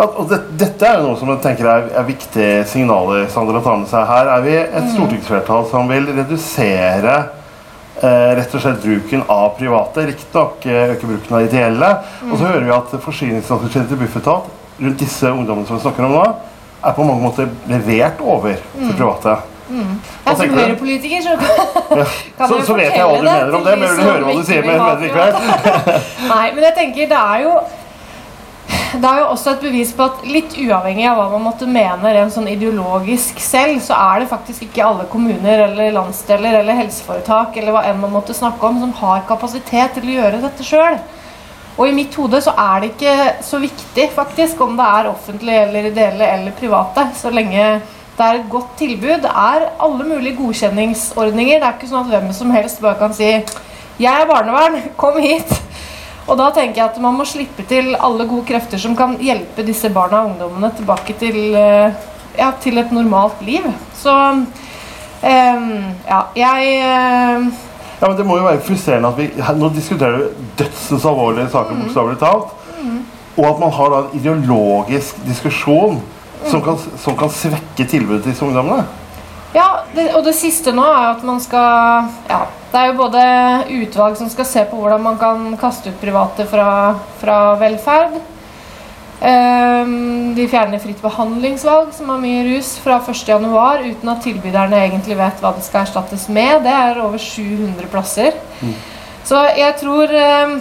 Ja, 0.01 0.07
og 0.07 0.31
det, 0.31 0.39
dette 0.59 0.87
er 0.89 0.97
jo 0.99 1.11
noe 1.11 1.19
som 1.21 1.29
jeg 1.29 1.43
tenker 1.45 1.69
er, 1.69 1.91
er 2.01 2.07
viktige 2.09 2.63
signaler 2.69 3.27
Sandra 3.31 3.61
tar 3.63 3.77
med 3.83 3.91
seg 3.91 4.07
her. 4.09 4.31
Er 4.33 4.45
vi 4.47 4.55
et 4.57 4.89
stortingsflertall 4.95 5.67
som 5.71 5.91
vil 5.93 6.09
redusere 6.17 7.19
rett 8.01 8.55
og 8.55 8.63
slett 8.63 8.83
bruken 8.85 9.23
av 9.29 9.51
private, 9.59 10.07
riktignok 10.13 10.67
øker 10.67 10.95
øke 10.95 11.11
bruken 11.11 11.37
av 11.37 11.47
ideelle. 11.49 11.91
Og 12.31 12.39
så 12.39 12.45
hører 12.47 12.65
vi 12.65 12.75
at 12.77 12.95
forsyningsstrategien 13.05 13.89
til 13.91 14.01
Bufetat 14.01 14.49
rundt 14.81 15.01
disse 15.01 15.33
ungdommene 15.33 15.69
som 15.69 15.77
vi 15.77 15.85
snakker 15.85 16.07
om 16.07 16.15
nå, 16.17 16.27
er 16.81 16.97
på 16.97 17.05
mange 17.05 17.23
måter 17.23 17.51
levert 17.69 18.23
over 18.25 18.57
til 18.57 18.95
private. 18.97 19.41
Ja, 20.27 20.35
som? 20.35 20.49
Høyre-politiker 20.51 21.23
så 21.23 21.37
kan, 21.39 22.07
kan 22.39 22.49
Så, 22.49 22.57
så 22.67 22.75
vet 22.75 22.95
jeg 22.97 23.05
hva 23.07 23.19
du 23.21 23.27
mener 23.29 23.55
om 23.55 23.67
det, 23.67 23.75
men 23.79 23.87
jeg 23.87 23.99
vil 23.99 24.09
høre 24.09 24.25
hva 24.25 24.33
du 24.35 24.49
sier 24.49 24.67
Men, 24.67 24.81
men. 24.83 25.85
Nei, 26.33 26.47
men 26.57 26.65
jeg 26.67 26.75
tenker 26.79 27.13
det 27.13 27.21
er 27.21 27.45
jo 27.45 27.53
det 28.91 29.07
er 29.07 29.21
jo 29.21 29.27
også 29.31 29.53
et 29.53 29.61
bevis 29.63 29.93
på 29.95 30.03
at 30.03 30.25
litt 30.27 30.57
uavhengig 30.59 31.05
av 31.07 31.19
hva 31.21 31.29
man 31.31 31.45
måtte 31.45 31.69
mene 31.71 32.11
rent 32.15 32.35
sånn 32.35 32.49
ideologisk 32.51 33.39
selv, 33.43 33.79
så 33.85 33.95
er 33.95 34.23
det 34.23 34.31
faktisk 34.33 34.65
ikke 34.67 34.83
alle 34.83 35.07
kommuner 35.13 35.63
eller 35.69 35.95
landsdeler 35.95 36.59
eller 36.59 36.79
helseforetak 36.81 37.55
eller 37.61 37.77
hva 37.77 37.85
enn 37.87 38.01
man 38.03 38.15
måtte 38.17 38.35
snakke 38.35 38.67
om, 38.67 38.81
som 38.83 38.95
har 38.99 39.23
kapasitet 39.29 39.95
til 39.95 40.09
å 40.09 40.17
gjøre 40.17 40.43
dette 40.43 40.67
sjøl. 40.67 40.99
Og 41.77 41.87
i 41.87 41.95
mitt 41.95 42.19
hode 42.19 42.43
så 42.43 42.57
er 42.59 42.83
det 42.83 42.91
ikke 42.91 43.15
så 43.47 43.61
viktig 43.63 44.09
faktisk 44.17 44.61
om 44.67 44.75
det 44.81 44.91
er 44.99 45.13
offentlige 45.13 45.63
eller 45.69 45.89
ideelle 45.93 46.35
eller 46.35 46.59
private, 46.59 47.07
så 47.17 47.31
lenge 47.31 47.71
det 48.19 48.27
er 48.27 48.41
et 48.41 48.51
godt 48.53 48.75
tilbud. 48.77 49.23
Det 49.23 49.31
er 49.31 49.71
alle 49.81 50.05
mulige 50.05 50.37
godkjenningsordninger. 50.37 51.61
Det 51.63 51.69
er 51.69 51.79
ikke 51.79 51.89
sånn 51.89 52.05
at 52.05 52.11
hvem 52.13 52.33
som 52.37 52.51
helst 52.53 52.83
bare 52.83 52.99
kan 53.01 53.15
si 53.17 53.31
'Jeg 54.01 54.21
er 54.21 54.27
barnevern, 54.27 54.83
kom 54.97 55.17
hit'. 55.21 55.61
Og 56.31 56.39
da 56.39 56.51
tenker 56.55 56.79
jeg 56.79 56.93
at 56.93 56.99
man 57.03 57.17
må 57.19 57.27
slippe 57.27 57.65
til 57.67 57.97
alle 57.99 58.27
gode 58.31 58.47
krefter 58.47 58.79
som 58.79 58.95
kan 58.99 59.17
hjelpe 59.19 59.65
disse 59.67 59.91
barna 59.91 60.23
og 60.23 60.31
ungdommene 60.31 60.71
tilbake 60.79 61.17
til, 61.19 61.39
eh, 61.59 61.97
ja, 62.39 62.53
til 62.63 62.79
et 62.79 62.93
normalt 62.95 63.43
liv. 63.43 63.67
Så 63.99 64.15
ehm, 65.27 65.91
ja, 66.07 66.23
jeg 66.37 66.71
eh, 66.79 67.51
Ja, 68.01 68.09
men 68.09 68.17
Det 68.17 68.25
må 68.27 68.39
jo 68.39 68.47
være 68.47 68.63
frustrerende 68.65 69.09
at 69.09 69.19
vi 69.19 69.27
Nå 69.59 69.69
diskuterer 69.75 70.23
vi 70.23 70.47
dødsens 70.59 71.05
alvorlige 71.05 71.51
saker, 71.53 71.83
bokstavelig 71.83 72.19
talt. 72.23 72.55
Og 73.37 73.47
at 73.47 73.61
man 73.61 73.73
har 73.73 73.91
da 73.91 73.99
en 74.01 74.21
ideologisk 74.21 75.19
diskusjon 75.27 76.01
som, 76.47 76.63
kan, 76.63 76.79
som 76.99 77.17
kan 77.17 77.31
svekke 77.31 77.85
tilbudet 77.85 78.23
til 78.23 78.33
disse 78.33 78.45
ungdommene. 78.45 78.87
Ja, 79.55 79.83
det, 79.95 80.13
og 80.15 80.23
det 80.27 80.37
siste 80.39 80.73
nå 80.75 80.85
er 80.87 81.07
at 81.11 81.23
man 81.27 81.41
skal 81.43 82.11
Ja, 82.31 82.45
det 82.71 82.79
er 82.79 82.91
jo 82.93 82.99
både 83.01 83.23
utvalg 83.81 84.19
som 84.19 84.29
skal 84.31 84.47
se 84.47 84.63
på 84.71 84.79
hvordan 84.79 85.03
man 85.03 85.17
kan 85.19 85.57
kaste 85.59 85.91
ut 85.91 86.03
private 86.03 86.47
fra, 86.47 86.69
fra 87.19 87.39
velferd. 87.59 88.21
Um, 89.21 90.31
de 90.37 90.47
fjerner 90.49 90.81
fritt 90.81 91.01
behandlingsvalg, 91.03 91.91
som 91.93 92.09
har 92.09 92.21
mye 92.23 92.45
rus, 92.47 92.77
fra 92.81 93.01
1.1, 93.03 93.91
uten 93.91 94.13
at 94.13 94.23
tilbyderne 94.25 94.79
egentlig 94.87 95.19
vet 95.19 95.43
hva 95.43 95.51
det 95.57 95.65
skal 95.67 95.83
erstattes 95.83 96.29
med. 96.33 96.63
Det 96.65 96.73
er 96.73 97.03
over 97.03 97.21
700 97.21 97.91
plasser. 97.93 98.39
Så 99.27 99.43
jeg 99.59 99.75
tror 99.83 100.15
um, 100.15 100.55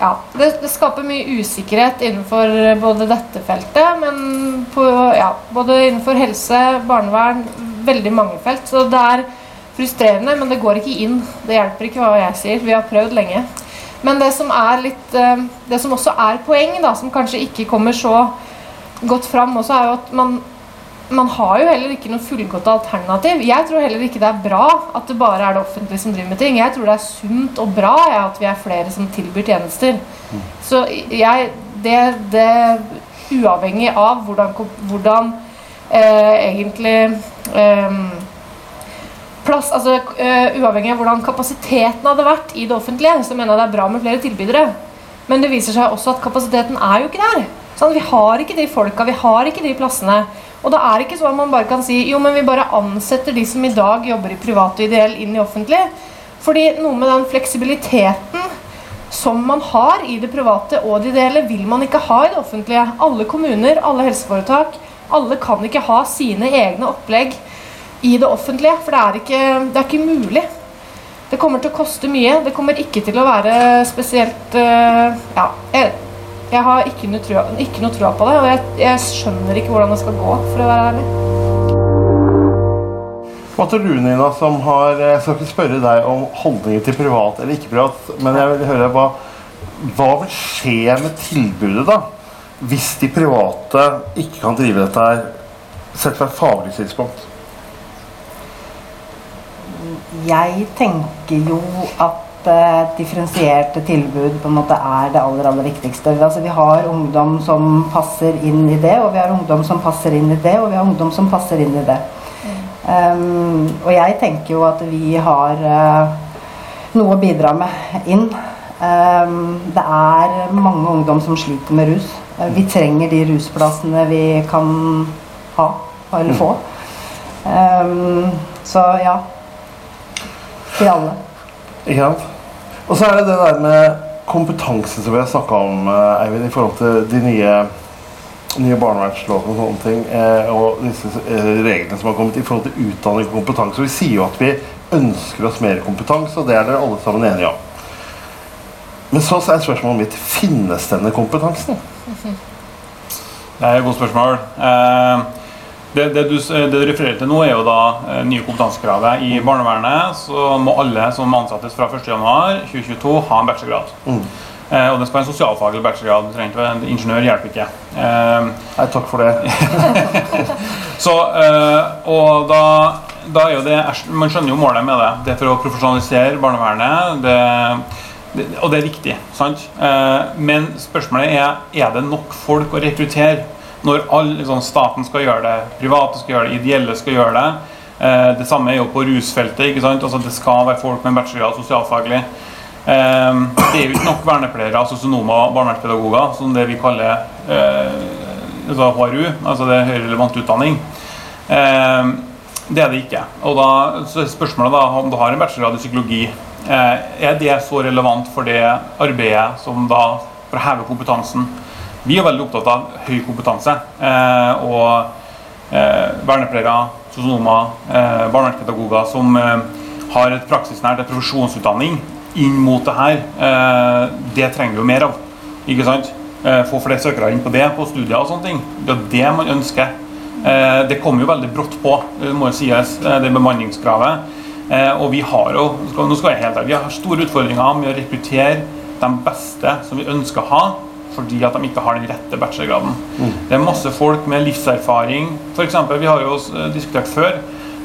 ja, 0.00 0.14
det, 0.40 0.48
det 0.64 0.72
skaper 0.72 1.06
mye 1.06 1.38
usikkerhet 1.38 2.02
innenfor 2.08 2.56
både 2.82 3.06
dette 3.12 3.44
feltet, 3.46 4.00
men 4.00 4.64
på, 4.72 4.88
ja, 5.14 5.34
både 5.54 5.76
innenfor 5.90 6.18
helse, 6.18 6.62
barnevern, 6.88 7.44
veldig 7.86 8.12
mange 8.14 8.38
felt. 8.44 8.64
Så 8.68 8.84
det 8.90 9.02
er 9.14 9.24
frustrerende, 9.76 10.36
men 10.38 10.52
det 10.52 10.60
går 10.62 10.80
ikke 10.80 10.98
inn. 11.04 11.18
Det 11.46 11.56
hjelper 11.56 11.88
ikke 11.88 12.02
hva 12.02 12.14
jeg 12.20 12.38
sier. 12.42 12.64
Vi 12.64 12.76
har 12.76 12.88
prøvd 12.90 13.16
lenge. 13.16 13.44
Men 14.02 14.18
det 14.18 14.32
som 14.34 14.48
er 14.50 14.80
litt 14.82 15.12
eh, 15.14 15.44
Det 15.70 15.78
som 15.78 15.92
også 15.94 16.16
er 16.18 16.40
poeng, 16.46 16.80
da, 16.82 16.94
som 16.98 17.12
kanskje 17.14 17.44
ikke 17.44 17.68
kommer 17.70 17.94
så 17.94 18.16
godt 19.06 19.26
fram, 19.26 19.54
også 19.58 19.76
er 19.76 19.86
jo 19.88 20.00
at 20.00 20.16
man 20.16 20.40
man 21.12 21.28
har 21.28 21.58
jo 21.60 21.68
heller 21.68 21.92
ikke 21.92 22.08
noe 22.08 22.22
fullgodt 22.24 22.68
alternativ. 22.72 23.42
Jeg 23.44 23.66
tror 23.68 23.84
heller 23.84 24.04
ikke 24.06 24.20
det 24.22 24.28
er 24.28 24.42
bra 24.44 24.66
at 24.96 25.08
det 25.08 25.18
bare 25.20 25.44
er 25.44 25.56
det 25.56 25.62
offentlige 25.62 26.00
som 26.00 26.14
driver 26.14 26.30
med 26.30 26.40
ting. 26.40 26.58
Jeg 26.58 26.72
tror 26.74 26.88
det 26.88 26.94
er 26.94 27.04
sunt 27.04 27.60
og 27.62 27.74
bra 27.76 27.94
ja, 28.08 28.22
at 28.30 28.40
vi 28.40 28.48
er 28.48 28.62
flere 28.62 28.94
som 28.94 29.10
tilbyr 29.12 29.44
tjenester. 29.50 29.98
Så 30.64 30.86
jeg 31.10 31.50
det, 31.84 32.00
det 32.32 32.50
Uavhengig 33.32 33.88
av 33.96 34.26
hvordan, 34.26 34.50
hvordan 34.90 35.30
eh, 35.88 36.34
egentlig 36.50 36.96
plass, 39.46 39.72
altså 39.74 39.98
eh, 40.16 40.60
Uavhengig 40.60 40.92
av 40.94 41.00
hvordan 41.00 41.24
kapasiteten 41.26 42.06
hadde 42.06 42.26
vært 42.26 42.54
i 42.56 42.66
det 42.68 42.76
offentlige, 42.76 43.18
så 43.26 43.36
mener 43.36 43.54
jeg 43.54 43.60
det 43.60 43.66
er 43.66 43.74
bra 43.76 43.88
med 43.90 44.04
flere 44.04 44.22
tilbydere. 44.22 44.64
Men 45.30 45.42
det 45.42 45.50
viser 45.52 45.76
seg 45.76 45.92
også 45.94 46.16
at 46.16 46.22
kapasiteten 46.24 46.78
er 46.78 47.02
jo 47.02 47.10
ikke 47.10 47.22
der. 47.22 47.44
Sånn, 47.78 47.94
vi 47.96 48.04
har 48.04 48.42
ikke 48.42 48.56
de 48.58 48.68
folka, 48.70 49.06
vi 49.08 49.16
har 49.16 49.48
ikke 49.48 49.64
de 49.64 49.74
plassene. 49.78 50.22
Og 50.62 50.70
da 50.74 50.78
er 50.92 50.98
det 50.98 51.08
ikke 51.08 51.18
sånn 51.18 51.32
at 51.32 51.40
man 51.40 51.52
bare 51.52 51.68
kan 51.70 51.82
si 51.82 51.98
jo, 52.08 52.20
men 52.22 52.36
vi 52.36 52.46
bare 52.46 52.68
ansetter 52.78 53.34
de 53.34 53.44
som 53.48 53.64
i 53.66 53.72
dag 53.74 54.06
jobber 54.06 54.34
i 54.34 54.40
privat 54.40 54.78
og 54.78 54.86
ideell, 54.86 55.16
inn 55.18 55.34
i 55.34 55.42
offentlig. 55.42 55.80
Fordi 56.42 56.68
noe 56.82 56.94
med 56.98 57.10
den 57.10 57.26
fleksibiliteten 57.30 58.50
som 59.12 59.42
man 59.46 59.60
har 59.60 60.04
i 60.08 60.16
det 60.22 60.30
private 60.32 60.80
og 60.86 61.02
det 61.02 61.12
ideelle, 61.12 61.44
vil 61.48 61.66
man 61.68 61.82
ikke 61.84 62.00
ha 62.06 62.22
i 62.24 62.30
det 62.32 62.40
offentlige. 62.40 62.86
Alle 63.06 63.26
kommuner, 63.28 63.82
alle 63.82 64.06
helseforetak, 64.08 64.78
alle 65.14 65.38
kan 65.42 65.62
ikke 65.66 65.84
ha 65.86 66.02
sine 66.08 66.50
egne 66.50 66.88
opplegg 66.88 67.34
i 68.02 68.16
det 68.18 68.28
offentlige. 68.28 68.76
For 68.84 68.94
det 68.94 69.02
er 69.02 69.20
ikke, 69.20 69.42
det 69.72 69.80
er 69.80 69.88
ikke 69.88 70.06
mulig. 70.06 70.44
Det 71.32 71.38
kommer 71.40 71.62
til 71.62 71.72
å 71.72 71.76
koste 71.76 72.10
mye. 72.12 72.40
Det 72.44 72.52
kommer 72.56 72.78
ikke 72.80 73.00
til 73.04 73.16
å 73.20 73.28
være 73.28 73.54
spesielt 73.88 74.56
eh, 74.58 75.20
Ja. 75.36 75.46
Jeg, 75.72 75.92
jeg 76.52 76.60
har 76.66 76.84
ikke 76.84 77.08
noe 77.08 77.24
trua, 77.24 77.46
ikke 77.64 77.80
noe 77.80 77.94
trua 77.94 78.10
på 78.12 78.26
det, 78.28 78.34
og 78.36 78.46
jeg, 78.50 78.58
jeg 78.82 79.00
skjønner 79.06 79.56
ikke 79.56 79.72
hvordan 79.72 79.94
det 79.94 80.02
skal 80.02 80.18
gå, 80.18 80.32
for 80.50 80.60
å 80.60 80.66
være 80.68 80.90
ærlig. 80.90 81.04
Hva 83.56 83.64
tror 83.68 83.80
du, 83.86 83.94
Nina, 84.00 84.26
som 84.36 84.58
har 84.66 85.00
Jeg 85.00 85.22
skal 85.22 85.38
ikke 85.38 85.48
spørre 85.48 85.78
deg 85.80 86.08
om 86.08 86.26
holdninger 86.42 86.84
til 86.84 86.96
privat 86.98 87.40
eller 87.40 87.56
ikke 87.56 87.72
privat, 87.72 88.12
men 88.20 88.36
jeg 88.36 88.50
vil 88.50 88.68
høre 88.68 88.88
hva, 88.92 89.06
hva 89.96 90.10
vil 90.22 90.32
skje 90.36 90.98
med 91.00 91.16
tilbudet 91.24 91.86
da, 91.88 91.98
hvis 92.68 92.96
de 93.00 93.08
private 93.10 93.84
ikke 94.16 94.40
kan 94.40 94.56
drive 94.58 94.84
dette 94.84 95.06
her 95.06 95.22
sett 95.98 96.16
fra 96.16 96.28
et 96.28 96.36
faglig 96.36 96.74
tidspunkt? 96.76 97.28
Jeg 100.26 100.66
tenker 100.78 101.48
jo 101.48 101.58
at 102.00 102.46
eh, 102.46 102.82
differensierte 102.98 103.82
tilbud 103.86 104.38
på 104.42 104.50
en 104.50 104.56
måte 104.60 104.76
er 104.76 105.10
det 105.14 105.22
aller, 105.22 105.48
aller 105.50 105.66
viktigste. 105.66 106.14
Altså, 106.14 106.40
vi 106.44 106.52
har 106.54 106.86
ungdom 106.90 107.40
som 107.42 107.86
passer 107.92 108.38
inn 108.46 108.68
i 108.70 108.78
det, 108.78 108.94
og 109.02 109.12
vi 109.12 109.18
har 109.18 109.34
ungdom 109.34 109.64
som 109.66 109.82
passer 109.82 110.14
inn 110.14 110.30
i 110.30 110.38
det, 110.38 110.58
og 110.60 110.70
vi 110.70 110.78
har 110.78 110.86
ungdom 110.86 111.10
som 111.14 111.30
passer 111.32 111.64
inn 111.64 111.74
i 111.80 111.86
det. 111.88 111.98
Um, 112.82 113.68
og 113.84 113.92
jeg 113.94 114.16
tenker 114.18 114.56
jo 114.56 114.64
at 114.66 114.80
vi 114.90 115.14
har 115.14 115.60
uh, 115.62 116.14
noe 116.98 117.14
å 117.14 117.20
bidra 117.20 117.52
med 117.54 118.10
inn. 118.10 118.26
Um, 118.82 119.60
det 119.74 119.82
er 119.82 120.50
mange 120.54 120.90
ungdom 120.90 121.22
som 121.22 121.38
sliter 121.38 121.78
med 121.78 121.94
rus. 121.94 122.10
Eh, 122.38 122.54
Vi 122.54 122.64
trenger 122.70 123.10
de 123.10 123.24
rusplassene 123.24 124.04
vi 124.08 124.44
kan 124.50 125.06
ha, 125.56 125.74
eller 126.12 126.34
få. 126.34 126.54
Um, 127.44 128.30
så 128.64 128.78
ja. 129.04 129.18
Til 130.78 130.88
alle. 130.88 131.12
Ikke 131.86 132.00
sant? 132.00 132.24
Og 132.88 132.96
så 132.96 133.04
er 133.04 133.16
det 133.16 133.26
det 133.26 133.38
der 133.38 133.60
med 133.60 133.96
kompetanse 134.26 135.02
som 135.02 135.12
vi 135.12 135.18
har 135.18 135.26
snakka 135.26 135.54
om, 135.54 135.88
eh, 135.88 136.24
Eivind, 136.24 136.46
i 136.46 136.50
forhold 136.50 136.76
til 136.78 137.10
de 137.10 137.24
nye, 137.26 137.54
nye 138.58 138.76
barnevernslovene 138.76 139.52
og 139.52 139.58
sånne 139.58 139.82
ting, 139.82 140.04
eh, 140.12 140.54
og 140.54 140.78
disse 140.82 141.10
reglene 141.66 141.98
som 141.98 142.08
har 142.08 142.16
kommet 142.16 142.36
i 142.36 142.42
forhold 142.46 142.64
til 142.68 142.86
utdanning 142.86 143.26
og 143.26 143.32
kompetanse. 143.32 143.82
Vi 143.82 143.88
sier 143.88 144.14
jo 144.14 144.24
at 144.24 144.40
vi 144.40 144.54
ønsker 144.92 145.46
oss 145.48 145.60
mer 145.60 145.82
kompetanse, 145.84 146.38
og 146.40 146.46
det 146.48 146.56
er 146.56 146.64
dere 146.68 146.82
alle 146.82 146.98
sammen 147.04 147.24
enige 147.24 147.48
om. 147.48 147.71
Men 149.12 149.20
så 149.24 149.38
er 149.52 149.60
spørsmålet 149.60 150.06
mitt 150.06 150.14
finnes 150.16 150.88
denne 150.88 151.12
kompetansen? 151.12 151.76
Det 153.58 153.68
er 153.68 153.78
et 153.78 153.84
godt 153.84 153.98
spørsmål. 153.98 154.38
Eh, 154.56 155.24
det, 155.92 156.06
det, 156.14 156.22
du, 156.30 156.38
det 156.40 156.70
du 156.72 156.78
refererer 156.88 157.18
til 157.20 157.28
nå, 157.28 157.42
er 157.44 157.52
jo 157.52 157.66
da 157.66 157.80
eh, 158.08 158.22
nye 158.24 158.44
kompetansekravet. 158.46 159.26
I 159.28 159.42
barnevernet 159.44 160.16
så 160.16 160.54
må 160.58 160.78
alle 160.80 161.10
som 161.12 161.36
ansettes 161.36 161.76
fra 161.76 161.90
1.1.2022 161.92 163.12
ha 163.28 163.42
en 163.42 163.50
bachelorgrad. 163.52 163.92
Mm. 164.08 164.22
Eh, 164.72 164.88
og 164.88 164.96
det 165.02 165.10
skal 165.10 165.18
være 165.18 165.26
en 165.26 165.28
sosialfaglig 165.28 165.82
bachelorgrad. 165.84 166.30
Du 166.30 166.38
trenger 166.38 166.72
ikke 166.80 166.92
ingeniør, 166.94 167.26
hjelper 167.26 167.52
ikke. 167.52 167.66
Eh, 167.92 168.48
Nei, 168.78 168.86
takk 168.96 169.10
for 169.10 169.20
det. 169.20 169.34
så, 171.04 171.18
eh, 171.42 172.08
og 172.08 172.48
da, 172.48 172.62
da 173.28 173.44
er 173.44 173.58
jo 173.58 173.66
det 173.66 173.82
Man 174.08 174.32
skjønner 174.32 174.54
jo 174.54 174.62
målet 174.62 174.88
med 174.88 174.96
det. 174.96 175.12
Det 175.26 175.34
er 175.34 175.42
for 175.42 175.52
å 175.52 175.58
profesjonalisere 175.60 176.40
barnevernet. 176.40 177.20
Det, 177.26 177.36
og 178.32 178.70
det 178.72 178.78
er 178.78 178.86
viktig. 178.86 179.16
sant? 179.36 179.60
Eh, 179.76 180.38
men 180.40 180.70
spørsmålet 180.80 181.34
er 181.36 181.56
er 181.74 181.90
det 181.92 182.04
nok 182.06 182.32
folk 182.32 182.72
å 182.72 182.80
rekruttere 182.80 183.44
når 183.84 184.06
all, 184.14 184.30
liksom, 184.38 184.62
staten 184.62 185.04
skal 185.04 185.24
gjøre 185.24 185.42
det, 185.42 185.56
private 185.80 186.20
skal 186.20 186.36
gjøre 186.36 186.48
det, 186.48 186.60
ideelle 186.60 186.96
skal 186.96 187.16
gjøre 187.18 187.34
det. 187.36 187.76
Eh, 187.98 188.30
det 188.38 188.46
samme 188.48 188.72
er 188.72 188.78
jo 188.78 188.88
på 188.94 189.04
rusfeltet. 189.04 189.66
ikke 189.66 189.82
sant? 189.82 190.02
Altså, 190.02 190.18
det 190.22 190.32
skal 190.32 190.66
være 190.66 190.80
folk 190.80 191.02
med 191.02 191.12
en 191.12 191.18
bachelorgrad 191.20 191.58
sosialfaglig. 191.60 192.22
Eh, 192.86 193.42
det 193.58 193.80
er 193.80 193.84
jo 193.84 193.92
ikke 193.92 194.08
nok 194.08 194.24
vernepleiere, 194.26 194.86
sosionomer 194.88 195.48
og 195.48 195.54
barnevernspedagoger, 195.54 196.36
som 196.38 196.54
det 196.54 196.68
vi 196.70 196.80
kaller 196.80 197.26
altså 198.62 198.92
HRU, 198.94 199.24
altså 199.44 199.66
det 199.66 199.74
er 199.74 199.88
høyere 199.88 200.04
relevant 200.04 200.36
utdanning. 200.38 200.76
Det 201.48 202.78
er 202.80 202.92
det 202.92 203.00
ikke. 203.02 203.24
Og 203.42 203.58
da 203.58 203.68
så 204.08 204.22
er 204.22 204.30
spørsmålet 204.30 204.72
da, 204.72 204.82
om 205.02 205.10
du 205.10 205.16
har 205.18 205.34
en 205.34 205.42
bachelorgrad 205.42 205.74
i 205.76 205.82
psykologi, 205.82 206.22
er 206.68 207.38
det 207.40 207.56
så 207.66 207.82
relevant 207.82 208.28
for 208.34 208.46
det 208.46 208.62
arbeidet 209.02 209.60
som 209.62 209.88
da 209.90 210.02
for 210.50 210.60
å 210.60 210.64
heve 210.66 210.86
kompetansen? 210.88 211.46
Vi 212.04 212.16
er 212.18 212.24
veldig 212.26 212.46
opptatt 212.48 212.66
av 212.66 212.96
høy 213.06 213.20
kompetanse. 213.22 213.76
Eh, 214.02 214.64
og 214.66 215.70
eh, 215.70 216.08
vernepleiere, 216.26 216.74
sosionomer, 217.14 217.76
eh, 217.92 218.24
barnevernspedagoger 218.32 219.06
som 219.12 219.36
eh, 219.38 219.52
har 220.12 220.34
et 220.34 220.48
praksisnært 220.50 221.04
et 221.04 221.12
profesjonsutdanning 221.12 222.00
inn 222.42 222.58
mot 222.64 222.82
det 222.84 222.96
her, 222.96 223.22
eh, 223.48 224.18
det 224.34 224.50
trenger 224.56 224.74
vi 224.74 224.82
jo 224.82 224.88
mer 224.88 225.06
av. 225.06 225.16
Ikke 225.70 225.86
sant? 225.86 226.10
Eh, 226.42 226.64
få 226.66 226.80
flere 226.82 226.98
søkere 227.04 227.30
inn 227.30 227.42
på 227.44 227.52
det, 227.54 227.68
på 227.76 227.86
studier 227.86 228.18
og 228.18 228.26
sånne 228.32 228.48
ting. 228.48 228.62
Det 228.82 228.96
er 228.96 229.08
det 229.12 229.34
man 229.38 229.52
ønsker. 229.54 229.94
Eh, 230.42 230.82
det 230.90 230.98
kommer 231.04 231.22
jo 231.22 231.30
veldig 231.30 231.52
brått 231.54 231.78
på, 231.84 231.96
må 232.34 232.50
jo 232.50 232.56
sies, 232.64 232.96
eh, 232.98 233.20
det 233.22 233.30
bemanningskravet. 233.30 234.40
Eh, 234.70 234.92
og 235.02 235.10
vi 235.10 235.20
har 235.20 235.52
jo 235.56 235.66
nå 235.96 236.16
skal 236.16 236.34
jeg 236.34 236.44
helt 236.44 236.56
ærlig, 236.56 236.68
vi 236.70 236.78
har 236.78 236.94
store 236.94 237.26
utfordringer 237.26 237.78
med 237.80 237.90
å 237.90 237.96
rekruttere 237.96 238.62
de 239.02 239.10
beste 239.26 239.74
som 239.88 239.98
vi 239.98 240.06
ønsker 240.06 240.42
å 240.42 240.50
ha, 240.52 240.62
fordi 241.12 241.42
at 241.44 241.56
de 241.58 241.68
ikke 241.68 241.82
har 241.84 241.98
den 241.98 242.08
rette 242.08 242.38
bachelorgraden. 242.40 242.94
Det 243.48 243.56
er 243.56 243.64
masse 243.64 243.90
folk 243.92 244.28
med 244.30 244.46
livserfaring. 244.46 245.32
For 245.56 245.66
eksempel, 245.66 245.98
vi 246.00 246.08
har 246.08 246.22
jo 246.22 246.38
diskutert 246.72 247.10
før 247.10 247.40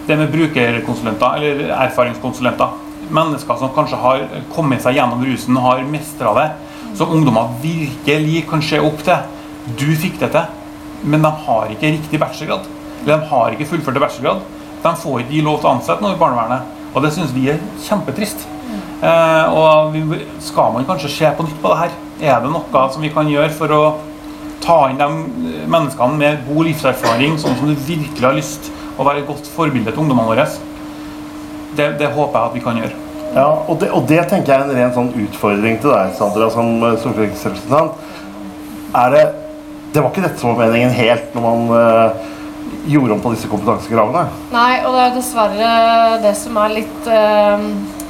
det 0.08 0.16
med 0.16 0.32
brukerkonsulenter, 0.32 1.42
eller 1.42 1.74
erfaringskonsulenter. 1.76 2.78
Mennesker 3.12 3.60
som 3.60 3.74
kanskje 3.76 4.00
har 4.00 4.24
kommet 4.54 4.84
seg 4.84 4.96
gjennom 4.96 5.26
rusen, 5.28 5.60
har 5.60 5.84
mestra 5.90 6.32
det. 6.38 6.48
Som 6.96 7.12
ungdommer 7.18 7.52
virkelig 7.62 8.46
kan 8.50 8.64
se 8.64 8.80
opp 8.80 9.04
til. 9.04 9.20
Du 9.76 9.90
fikk 10.00 10.22
det 10.22 10.32
til, 10.32 10.48
men 11.04 11.26
de 11.26 11.32
har 11.48 11.74
ikke 11.74 11.92
riktig 11.98 12.22
bachelorgrad. 12.22 12.70
Eller 13.02 13.18
de 13.18 13.32
har 13.34 13.52
ikke 13.52 13.68
fullført 13.74 14.00
bachelorgrad. 14.06 14.46
De 14.84 14.94
får 15.04 15.24
ikke 15.24 15.46
lov 15.46 15.62
til 15.62 15.70
å 15.70 15.74
ansette 15.78 16.04
noe 16.04 16.16
i 16.16 16.20
barnevernet. 16.20 16.76
Og 16.94 17.04
det 17.04 17.14
syns 17.14 17.34
vi 17.36 17.50
er 17.52 17.60
kjempetrist. 17.86 18.46
Eh, 18.98 19.54
og 19.54 19.94
vi, 19.94 20.22
skal 20.42 20.74
man 20.74 20.88
kanskje 20.88 21.12
se 21.14 21.32
på 21.38 21.46
nytt 21.46 21.60
på 21.62 21.74
det 21.74 21.82
her? 21.84 21.98
Er 22.32 22.40
det 22.44 22.54
noe 22.54 22.86
som 22.94 23.04
vi 23.04 23.12
kan 23.14 23.30
gjøre 23.30 23.54
for 23.54 23.74
å 23.76 23.82
ta 24.64 24.78
inn 24.90 24.98
de 24.98 25.08
menneskene 25.70 26.18
med 26.18 26.48
god 26.48 26.70
livserfaring, 26.72 27.38
sånn 27.38 27.60
som 27.60 27.70
du 27.70 27.76
virkelig 27.76 28.26
har 28.26 28.38
lyst 28.38 28.72
å 28.98 29.06
være 29.06 29.22
et 29.22 29.30
godt 29.30 29.50
forbilde 29.54 29.94
til 29.94 30.02
ungdommene 30.04 30.32
våre? 30.32 30.48
Det, 31.78 31.92
det 32.00 32.10
håper 32.16 32.40
jeg 32.40 32.50
at 32.50 32.58
vi 32.58 32.64
kan 32.66 32.80
gjøre. 32.82 33.04
Ja, 33.36 33.50
og 33.68 33.78
det, 33.82 33.92
og 33.94 34.08
det 34.10 34.24
tenker 34.32 34.54
jeg 34.54 34.64
er 34.64 34.66
en 34.66 34.80
ren 34.80 34.96
sånn 34.96 35.12
utfordring 35.28 35.78
til 35.84 35.94
deg, 35.94 36.16
Sandra, 36.18 36.48
som 36.54 36.80
stortingsrepresentant. 37.04 38.00
Er 38.98 39.14
det 39.14 39.26
Det 39.94 40.02
var 40.04 40.12
ikke 40.12 40.26
dette 40.26 40.42
som 40.42 40.52
var 40.52 40.68
meningen 40.68 40.92
helt 40.94 41.34
når 41.34 41.44
man 41.44 41.62
eh, 41.74 42.26
gjorde 42.88 43.18
om 43.18 43.22
på 43.24 43.34
disse 43.34 43.50
kompetansekravene? 43.52 44.26
Nei, 44.54 44.80
og 44.86 44.96
det 44.96 45.04
er 45.04 45.16
dessverre 45.18 45.72
det 46.24 46.34
som 46.40 46.58
er 46.62 46.76
litt 46.78 47.10
eh, 47.12 47.68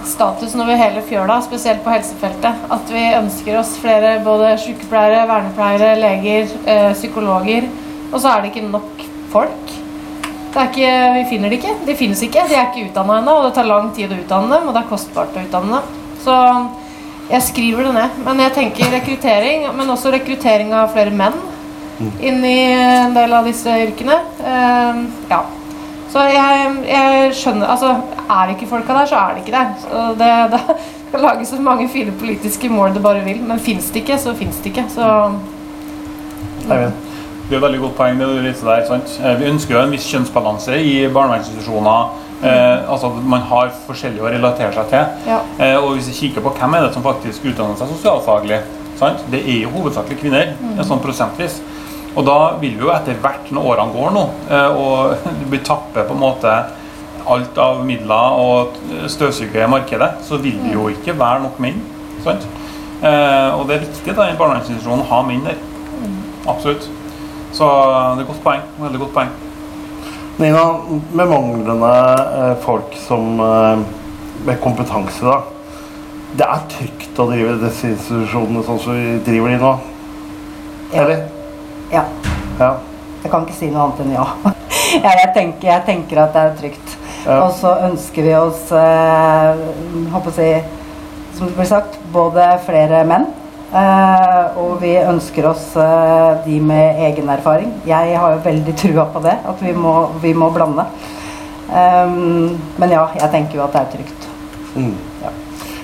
statusen 0.07 0.63
over 0.63 0.79
hele 0.79 1.01
fjøla, 1.05 1.39
spesielt 1.45 1.83
på 1.85 1.93
helsefeltet. 1.93 2.67
At 2.73 2.93
vi 2.93 3.03
ønsker 3.17 3.59
oss 3.59 3.75
flere 3.81 4.17
både 4.25 4.53
sykepleiere, 4.63 5.25
vernepleiere, 5.29 5.97
leger, 6.01 6.55
eh, 6.65 6.93
psykologer. 6.95 7.67
Og 8.11 8.21
så 8.21 8.31
er 8.31 8.43
det 8.43 8.53
ikke 8.53 8.69
nok 8.69 9.05
folk. 9.33 9.75
Ikke, 10.57 10.89
vi 11.13 11.25
finner 11.29 11.51
det 11.51 11.59
ikke. 11.59 11.75
De 11.85 11.93
finnes 11.97 12.21
ikke. 12.25 12.47
De 12.49 12.55
er 12.57 12.71
ikke 12.71 12.87
utdanna 12.87 13.19
ennå, 13.19 13.35
og 13.37 13.43
det 13.45 13.55
tar 13.59 13.67
lang 13.69 13.91
tid 13.93 14.09
å 14.09 14.17
utdanne 14.17 14.49
dem, 14.55 14.65
og 14.65 14.73
det 14.73 14.81
er 14.81 14.89
kostbart 14.89 15.35
å 15.37 15.43
utdanne 15.43 15.81
dem. 15.81 15.99
Så 16.23 16.37
jeg 17.27 17.43
skriver 17.43 17.85
det 17.85 17.93
ned. 17.97 18.17
Men 18.25 18.41
jeg 18.41 18.55
tenker 18.55 18.89
rekruttering, 18.95 19.67
men 19.77 19.93
også 19.93 20.13
rekruttering 20.15 20.73
av 20.73 20.95
flere 20.95 21.13
menn 21.13 21.37
inn 21.99 22.43
i 22.45 22.57
en 22.73 23.15
del 23.15 23.33
av 23.33 23.45
disse 23.47 23.73
yrkene. 23.88 24.19
Eh, 24.43 25.01
ja. 25.31 25.41
Så 26.12 26.23
jeg, 26.31 26.69
jeg 26.88 27.33
skjønner 27.36 27.67
Altså, 27.73 27.89
er 28.31 28.53
ikke 28.53 28.67
folka 28.69 28.93
der, 28.95 29.10
så 29.10 29.15
er 29.19 29.33
det 29.36 29.43
ikke 29.43 29.57
der. 29.57 29.73
Så 29.81 30.05
det, 30.19 30.29
det 30.53 31.12
kan 31.12 31.25
lages 31.25 31.51
så 31.51 31.60
mange 31.62 31.89
fine 31.91 32.13
politiske 32.19 32.69
mål 32.69 32.93
det 32.95 33.03
bare 33.03 33.23
vil, 33.25 33.41
men 33.43 33.60
fins 33.60 33.89
det 33.91 34.05
ikke, 34.05 34.17
så 34.19 34.33
fins 34.38 34.62
det 34.63 34.71
ikke. 34.71 34.88
Så 34.93 35.10
Eivind? 36.67 37.03
Det 37.47 37.55
er 37.55 37.60
et 37.62 37.63
veldig 37.63 37.79
godt 37.79 37.95
poeng. 37.95 38.17
det 38.19 38.27
du 38.27 38.41
viser 38.43 38.67
der, 38.67 38.86
sant? 38.88 39.19
Eh, 39.23 39.38
Vi 39.39 39.45
ønsker 39.47 39.75
jo 39.75 39.81
en 39.81 39.93
viss 39.95 40.07
kjønnsbalanse 40.12 40.79
i 40.83 40.95
barnevernsinstitusjoner. 41.07 42.10
Eh, 42.43 42.91
altså 42.91 43.07
at 43.07 43.23
Man 43.23 43.45
har 43.49 43.71
forskjellige 43.88 44.21
å 44.25 44.31
relatere 44.33 44.73
seg 44.75 44.89
til. 44.91 45.31
ja. 45.31 45.39
Eh, 45.60 45.77
og 45.79 45.93
hvis 45.95 46.10
vi 46.12 46.17
kikker 46.27 46.43
på 46.43 46.51
hvem 46.60 46.75
er 46.75 46.88
det 46.88 46.93
som 46.93 47.03
faktisk 47.03 47.45
utdanner 47.47 47.79
seg 47.79 47.88
sosialfaglig, 47.93 48.60
sant? 48.99 49.23
det 49.31 49.41
er 49.47 49.62
jo 49.63 49.71
hovedsakelig 49.77 50.19
kvinner. 50.19 50.53
Mm. 50.62 50.83
sånn 50.83 50.99
prosentvis. 50.99 51.62
Og 52.17 52.25
da 52.25 52.38
vil 52.58 52.73
vi 52.80 52.82
jo 52.88 52.89
etter 52.93 53.17
hvert 53.21 53.51
når 53.53 53.67
årene 53.73 53.93
går 53.93 54.13
nå, 54.15 54.23
eh, 54.49 54.77
og 54.82 55.15
det 55.39 55.49
blir 55.51 55.63
tappe 55.67 56.03
på 56.08 56.15
en 56.15 56.21
måte 56.23 56.53
alt 57.27 57.58
av 57.60 57.82
midler 57.86 58.38
og 58.39 58.77
støvsuge 59.12 59.65
markedet, 59.69 60.13
så 60.25 60.38
vil 60.39 60.56
det 60.63 60.71
Mm. 60.71 60.77
jo 60.77 60.88
ikke 60.93 61.17
være 61.19 61.41
nok 61.43 61.60
menn. 61.60 61.82
sant? 62.23 62.45
Eh, 63.03 63.49
og 63.60 63.67
det 63.67 63.75
er 63.75 63.84
viktig 63.86 64.15
da 64.15 64.23
i 64.25 64.32
en 64.32 64.38
barnevernsinstitusjon 64.39 65.03
å 65.03 65.10
ha 65.12 65.19
menn 65.27 65.43
der. 65.45 65.60
Mm. 66.01 66.15
Absolutt. 66.47 66.88
Så 67.53 67.67
det 68.15 68.23
er 68.23 68.30
godt 68.32 68.43
poeng. 68.43 68.63
Veldig 68.80 68.99
godt 69.03 69.13
poeng. 69.13 69.30
Nina, 70.39 70.63
med 71.12 71.27
manglende 71.30 71.91
eh, 72.39 72.56
folk 72.63 72.95
som 73.08 73.36
med 73.38 74.60
kompetanse, 74.62 75.25
da. 75.25 75.41
Det 76.38 76.45
er 76.47 76.65
trygt 76.69 77.19
å 77.19 77.25
drive 77.30 77.56
disse 77.62 77.88
institusjonene 77.91 78.63
sånn 78.67 78.80
som 78.84 78.93
vi 78.97 79.15
driver 79.25 79.49
de 79.53 79.58
nå? 79.62 79.71
Ja. 80.93 81.03
Eller? 81.03 81.23
Ja. 81.91 82.04
Ja. 82.60 82.71
Jeg 83.23 83.32
kan 83.32 83.43
ikke 83.45 83.58
si 83.58 83.69
noe 83.71 83.88
annet 83.88 84.04
enn 84.04 84.13
ja. 84.15 84.26
ja 85.06 85.15
jeg, 85.21 85.32
tenker, 85.36 85.67
jeg 85.71 85.86
tenker 85.88 86.21
at 86.23 86.36
det 86.36 86.43
er 86.43 86.56
trygt. 86.62 86.93
Ja. 87.28 87.41
Og 87.43 87.52
så 87.58 87.73
ønsker 87.89 88.23
vi 88.23 88.36
oss, 88.38 88.69
eh, 88.71 89.65
håper 90.13 90.32
å 90.32 90.36
si, 90.38 90.52
som 91.36 91.50
det 91.50 91.58
blir 91.58 91.69
sagt, 91.69 92.00
både 92.13 92.45
flere 92.67 93.04
menn. 93.08 93.28
eh, 93.73 94.60
og 94.63 94.78
vi 94.82 94.93
ønsker 95.02 95.50
oss 95.50 95.73
eh, 95.76 96.38
de 96.45 96.60
med 96.63 97.02
egen 97.10 97.30
erfaring. 97.30 97.73
Jeg 97.86 98.15
har 98.15 98.38
jo 98.38 98.45
veldig 98.45 98.76
trua 98.80 99.10
på 99.12 99.23
det, 99.26 99.36
at 99.43 99.62
vi 99.62 99.73
må, 99.76 99.97
vi 100.23 100.34
må 100.34 100.50
blande. 100.56 100.88
Um, 101.67 102.56
men 102.80 102.93
ja, 102.95 103.10
jeg 103.19 103.28
tenker 103.34 103.60
jo 103.60 103.65
at 103.65 103.73
det 103.76 103.82
er 103.82 103.89
trygt. 103.97 104.28
Mm. 104.78 104.93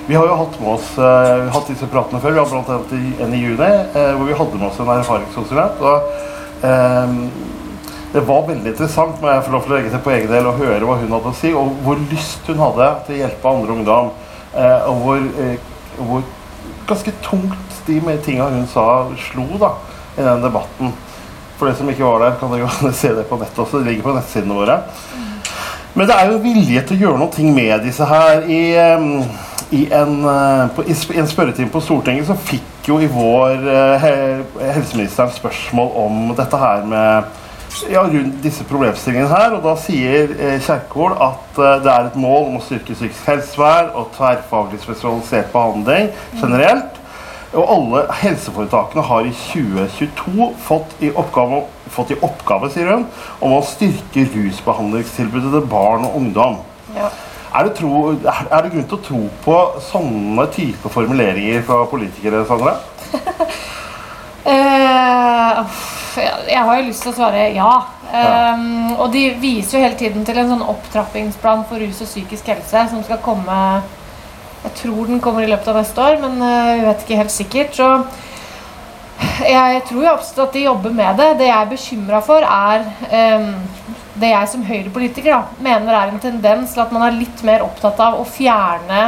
Vi 0.05 0.15
har 0.15 0.27
jo 0.27 0.35
hatt 0.35 0.59
med 0.59 0.67
oss 0.73 0.87
uh, 0.99 1.47
hatt 1.53 1.69
disse 1.71 1.87
pratene 1.87 2.19
før. 2.19 2.33
Vi 2.35 2.41
har 2.41 2.49
blant 2.49 2.69
annet 2.73 3.21
en 3.23 3.35
i 3.35 3.39
juni 3.39 3.69
uh, 3.95 4.09
hvor 4.17 4.27
vi 4.27 4.35
hadde 4.35 4.57
med 4.59 4.67
oss 4.67 4.79
en 4.83 4.89
erfaringskonsulent. 4.97 5.79
Og 5.79 6.09
uh, 6.65 7.13
det 8.11 8.23
var 8.27 8.43
veldig 8.49 8.73
interessant 8.73 9.21
må 9.23 9.31
jeg 9.31 9.45
få 9.45 9.53
lov 9.53 9.63
til 9.63 9.73
å 9.73 9.77
legge 9.77 9.93
til 9.93 10.01
på 10.03 10.11
egen 10.13 10.33
del 10.33 10.49
og 10.49 10.59
høre 10.59 10.83
hva 10.89 10.97
hun 10.99 11.15
hadde 11.15 11.31
å 11.31 11.37
si, 11.37 11.53
og 11.57 11.71
hvor 11.85 12.01
lyst 12.11 12.51
hun 12.51 12.59
hadde 12.61 12.89
til 13.07 13.15
å 13.15 13.21
hjelpe 13.23 13.53
andre 13.53 13.77
ungdom. 13.77 14.11
Og 14.53 14.99
hvor, 15.01 15.23
hvor 15.97 16.27
ganske 16.85 17.13
tungt 17.25 17.79
de 17.87 17.97
tinga 18.21 18.51
hun 18.53 18.67
sa, 18.69 19.07
slo. 19.31 19.47
da. 19.57 19.71
i 20.13 20.21
den 20.21 20.43
debatten. 20.45 20.93
For 21.57 21.65
de 21.65 21.73
som 21.79 21.89
ikke 21.89 22.05
var 22.05 22.21
der, 22.21 22.35
kan 22.37 22.53
jo 22.59 22.69
se 23.01 23.15
det 23.17 23.25
på 23.31 23.39
nettet 23.41 23.63
også. 23.65 23.81
Det 23.81 23.89
ligger 23.89 24.05
på 24.11 24.13
nettsidene 24.19 24.59
våre. 24.59 24.77
Men 25.97 26.11
det 26.11 26.19
er 26.19 26.29
jo 26.29 26.43
vilje 26.43 26.85
til 26.85 26.99
å 26.99 27.03
gjøre 27.07 27.23
noe 27.23 27.55
med 27.55 27.87
disse 27.87 28.05
her. 28.13 28.45
I, 28.45 28.61
i, 29.73 29.83
en, 29.93 30.19
eh, 30.29 30.65
på, 30.75 30.85
I, 30.85 30.95
en, 31.17 31.29
spørretime 31.29 31.71
på 31.73 31.81
Stortinget 31.81 32.29
så 32.29 32.37
fikk 32.37 32.87
jo 32.87 32.99
i 33.01 33.07
vår 33.09 33.63
uh, 33.63 34.05
helseministeren 34.59 35.31
spørsmål 35.33 35.93
om 36.03 36.33
dette 36.37 36.59
her 36.59 36.83
med 36.85 37.31
ja, 37.89 38.03
rundt 38.03 38.41
disse 38.43 38.63
problemstillingene 38.67 39.29
her. 39.31 39.55
Og 39.57 39.63
da 39.65 39.75
sier 39.79 40.33
eh, 40.37 40.57
Kjerkol 40.63 41.15
at 41.15 41.59
eh, 41.59 41.79
det 41.83 41.93
er 41.93 42.09
et 42.09 42.19
mål 42.19 42.49
om 42.51 42.59
å 42.59 42.63
styrke 42.63 42.95
psykisk 42.95 43.29
helsevern 43.29 43.93
og 43.97 44.11
tverrfaglig 44.17 44.81
spesialisert 44.83 45.51
behandling 45.53 46.11
generelt. 46.39 46.99
Og 47.53 47.69
alle 47.69 48.05
helseforetakene 48.23 49.03
har 49.05 49.27
i 49.29 49.33
2022 49.37 50.47
fått 50.65 50.95
i 51.05 51.11
oppgave, 51.13 51.63
fått 51.93 52.15
i 52.15 52.17
oppgave 52.25 52.71
sier 52.73 52.89
hun, 52.89 53.05
om 53.45 53.59
å 53.59 53.65
styrke 53.67 54.25
rusbehandlingstilbudet 54.33 55.53
til 55.53 55.69
barn 55.69 56.07
og 56.07 56.17
ungdom. 56.21 56.57
Ja. 56.97 57.11
Er, 57.53 57.67
det 57.67 57.75
tro, 57.77 57.89
er, 58.17 58.63
det 58.65 58.71
grunn 58.73 58.87
til 58.89 58.97
å 58.97 59.03
tro 59.05 59.19
på 59.43 59.57
sånne 59.85 60.47
type 60.55 60.89
formuleringer 60.89 61.61
fra 61.67 61.83
politikere, 61.91 62.41
Sandra? 62.49 62.79
uh, 64.49 65.59
jeg 66.49 66.63
har 66.65 66.79
jo 66.79 66.87
lyst 66.87 67.05
til 67.05 67.13
å 67.13 67.17
svare 67.19 67.43
ja. 67.53 67.73
Um, 68.13 68.93
og 68.97 69.07
de 69.13 69.27
viser 69.41 69.77
jo 69.77 69.83
hele 69.85 69.97
tiden 69.97 70.25
til 70.25 70.37
en 70.41 70.49
sånn 70.53 70.65
opptrappingsplan 70.73 71.63
for 71.69 71.81
rus 71.81 72.01
og 72.01 72.09
psykisk 72.09 72.51
helse 72.53 72.83
som 72.91 73.01
skal 73.05 73.21
komme 73.25 73.55
Jeg 74.63 74.73
tror 74.83 75.09
den 75.09 75.21
kommer 75.21 75.45
i 75.45 75.49
løpet 75.49 75.69
av 75.71 75.79
neste 75.81 76.01
år, 76.01 76.19
men 76.21 76.37
vi 76.41 76.51
jeg 76.51 76.85
vet 76.87 77.05
ikke 77.05 77.21
helt 77.21 77.33
sikkert. 77.37 77.77
Så 77.77 77.89
jeg 79.45 79.81
tror 79.89 80.05
jo 80.05 80.13
absolutt 80.13 80.47
at 80.47 80.55
de 80.57 80.65
jobber 80.65 80.93
med 80.95 81.19
det. 81.19 81.29
Det 81.41 81.49
jeg 81.49 81.57
er 81.59 81.71
bekymra 81.73 82.21
for, 82.23 82.45
er 82.47 82.85
um, 83.39 83.49
det 84.23 84.31
jeg 84.31 84.49
som 84.49 84.63
høyrepolitiker 84.65 85.59
mener 85.63 85.93
er 85.97 86.11
en 86.11 86.23
tendens 86.23 86.73
til 86.73 86.83
at 86.85 86.91
man 86.95 87.05
er 87.07 87.19
litt 87.19 87.43
mer 87.45 87.65
opptatt 87.65 87.99
av 88.03 88.17
å 88.19 88.25
fjerne 88.27 89.03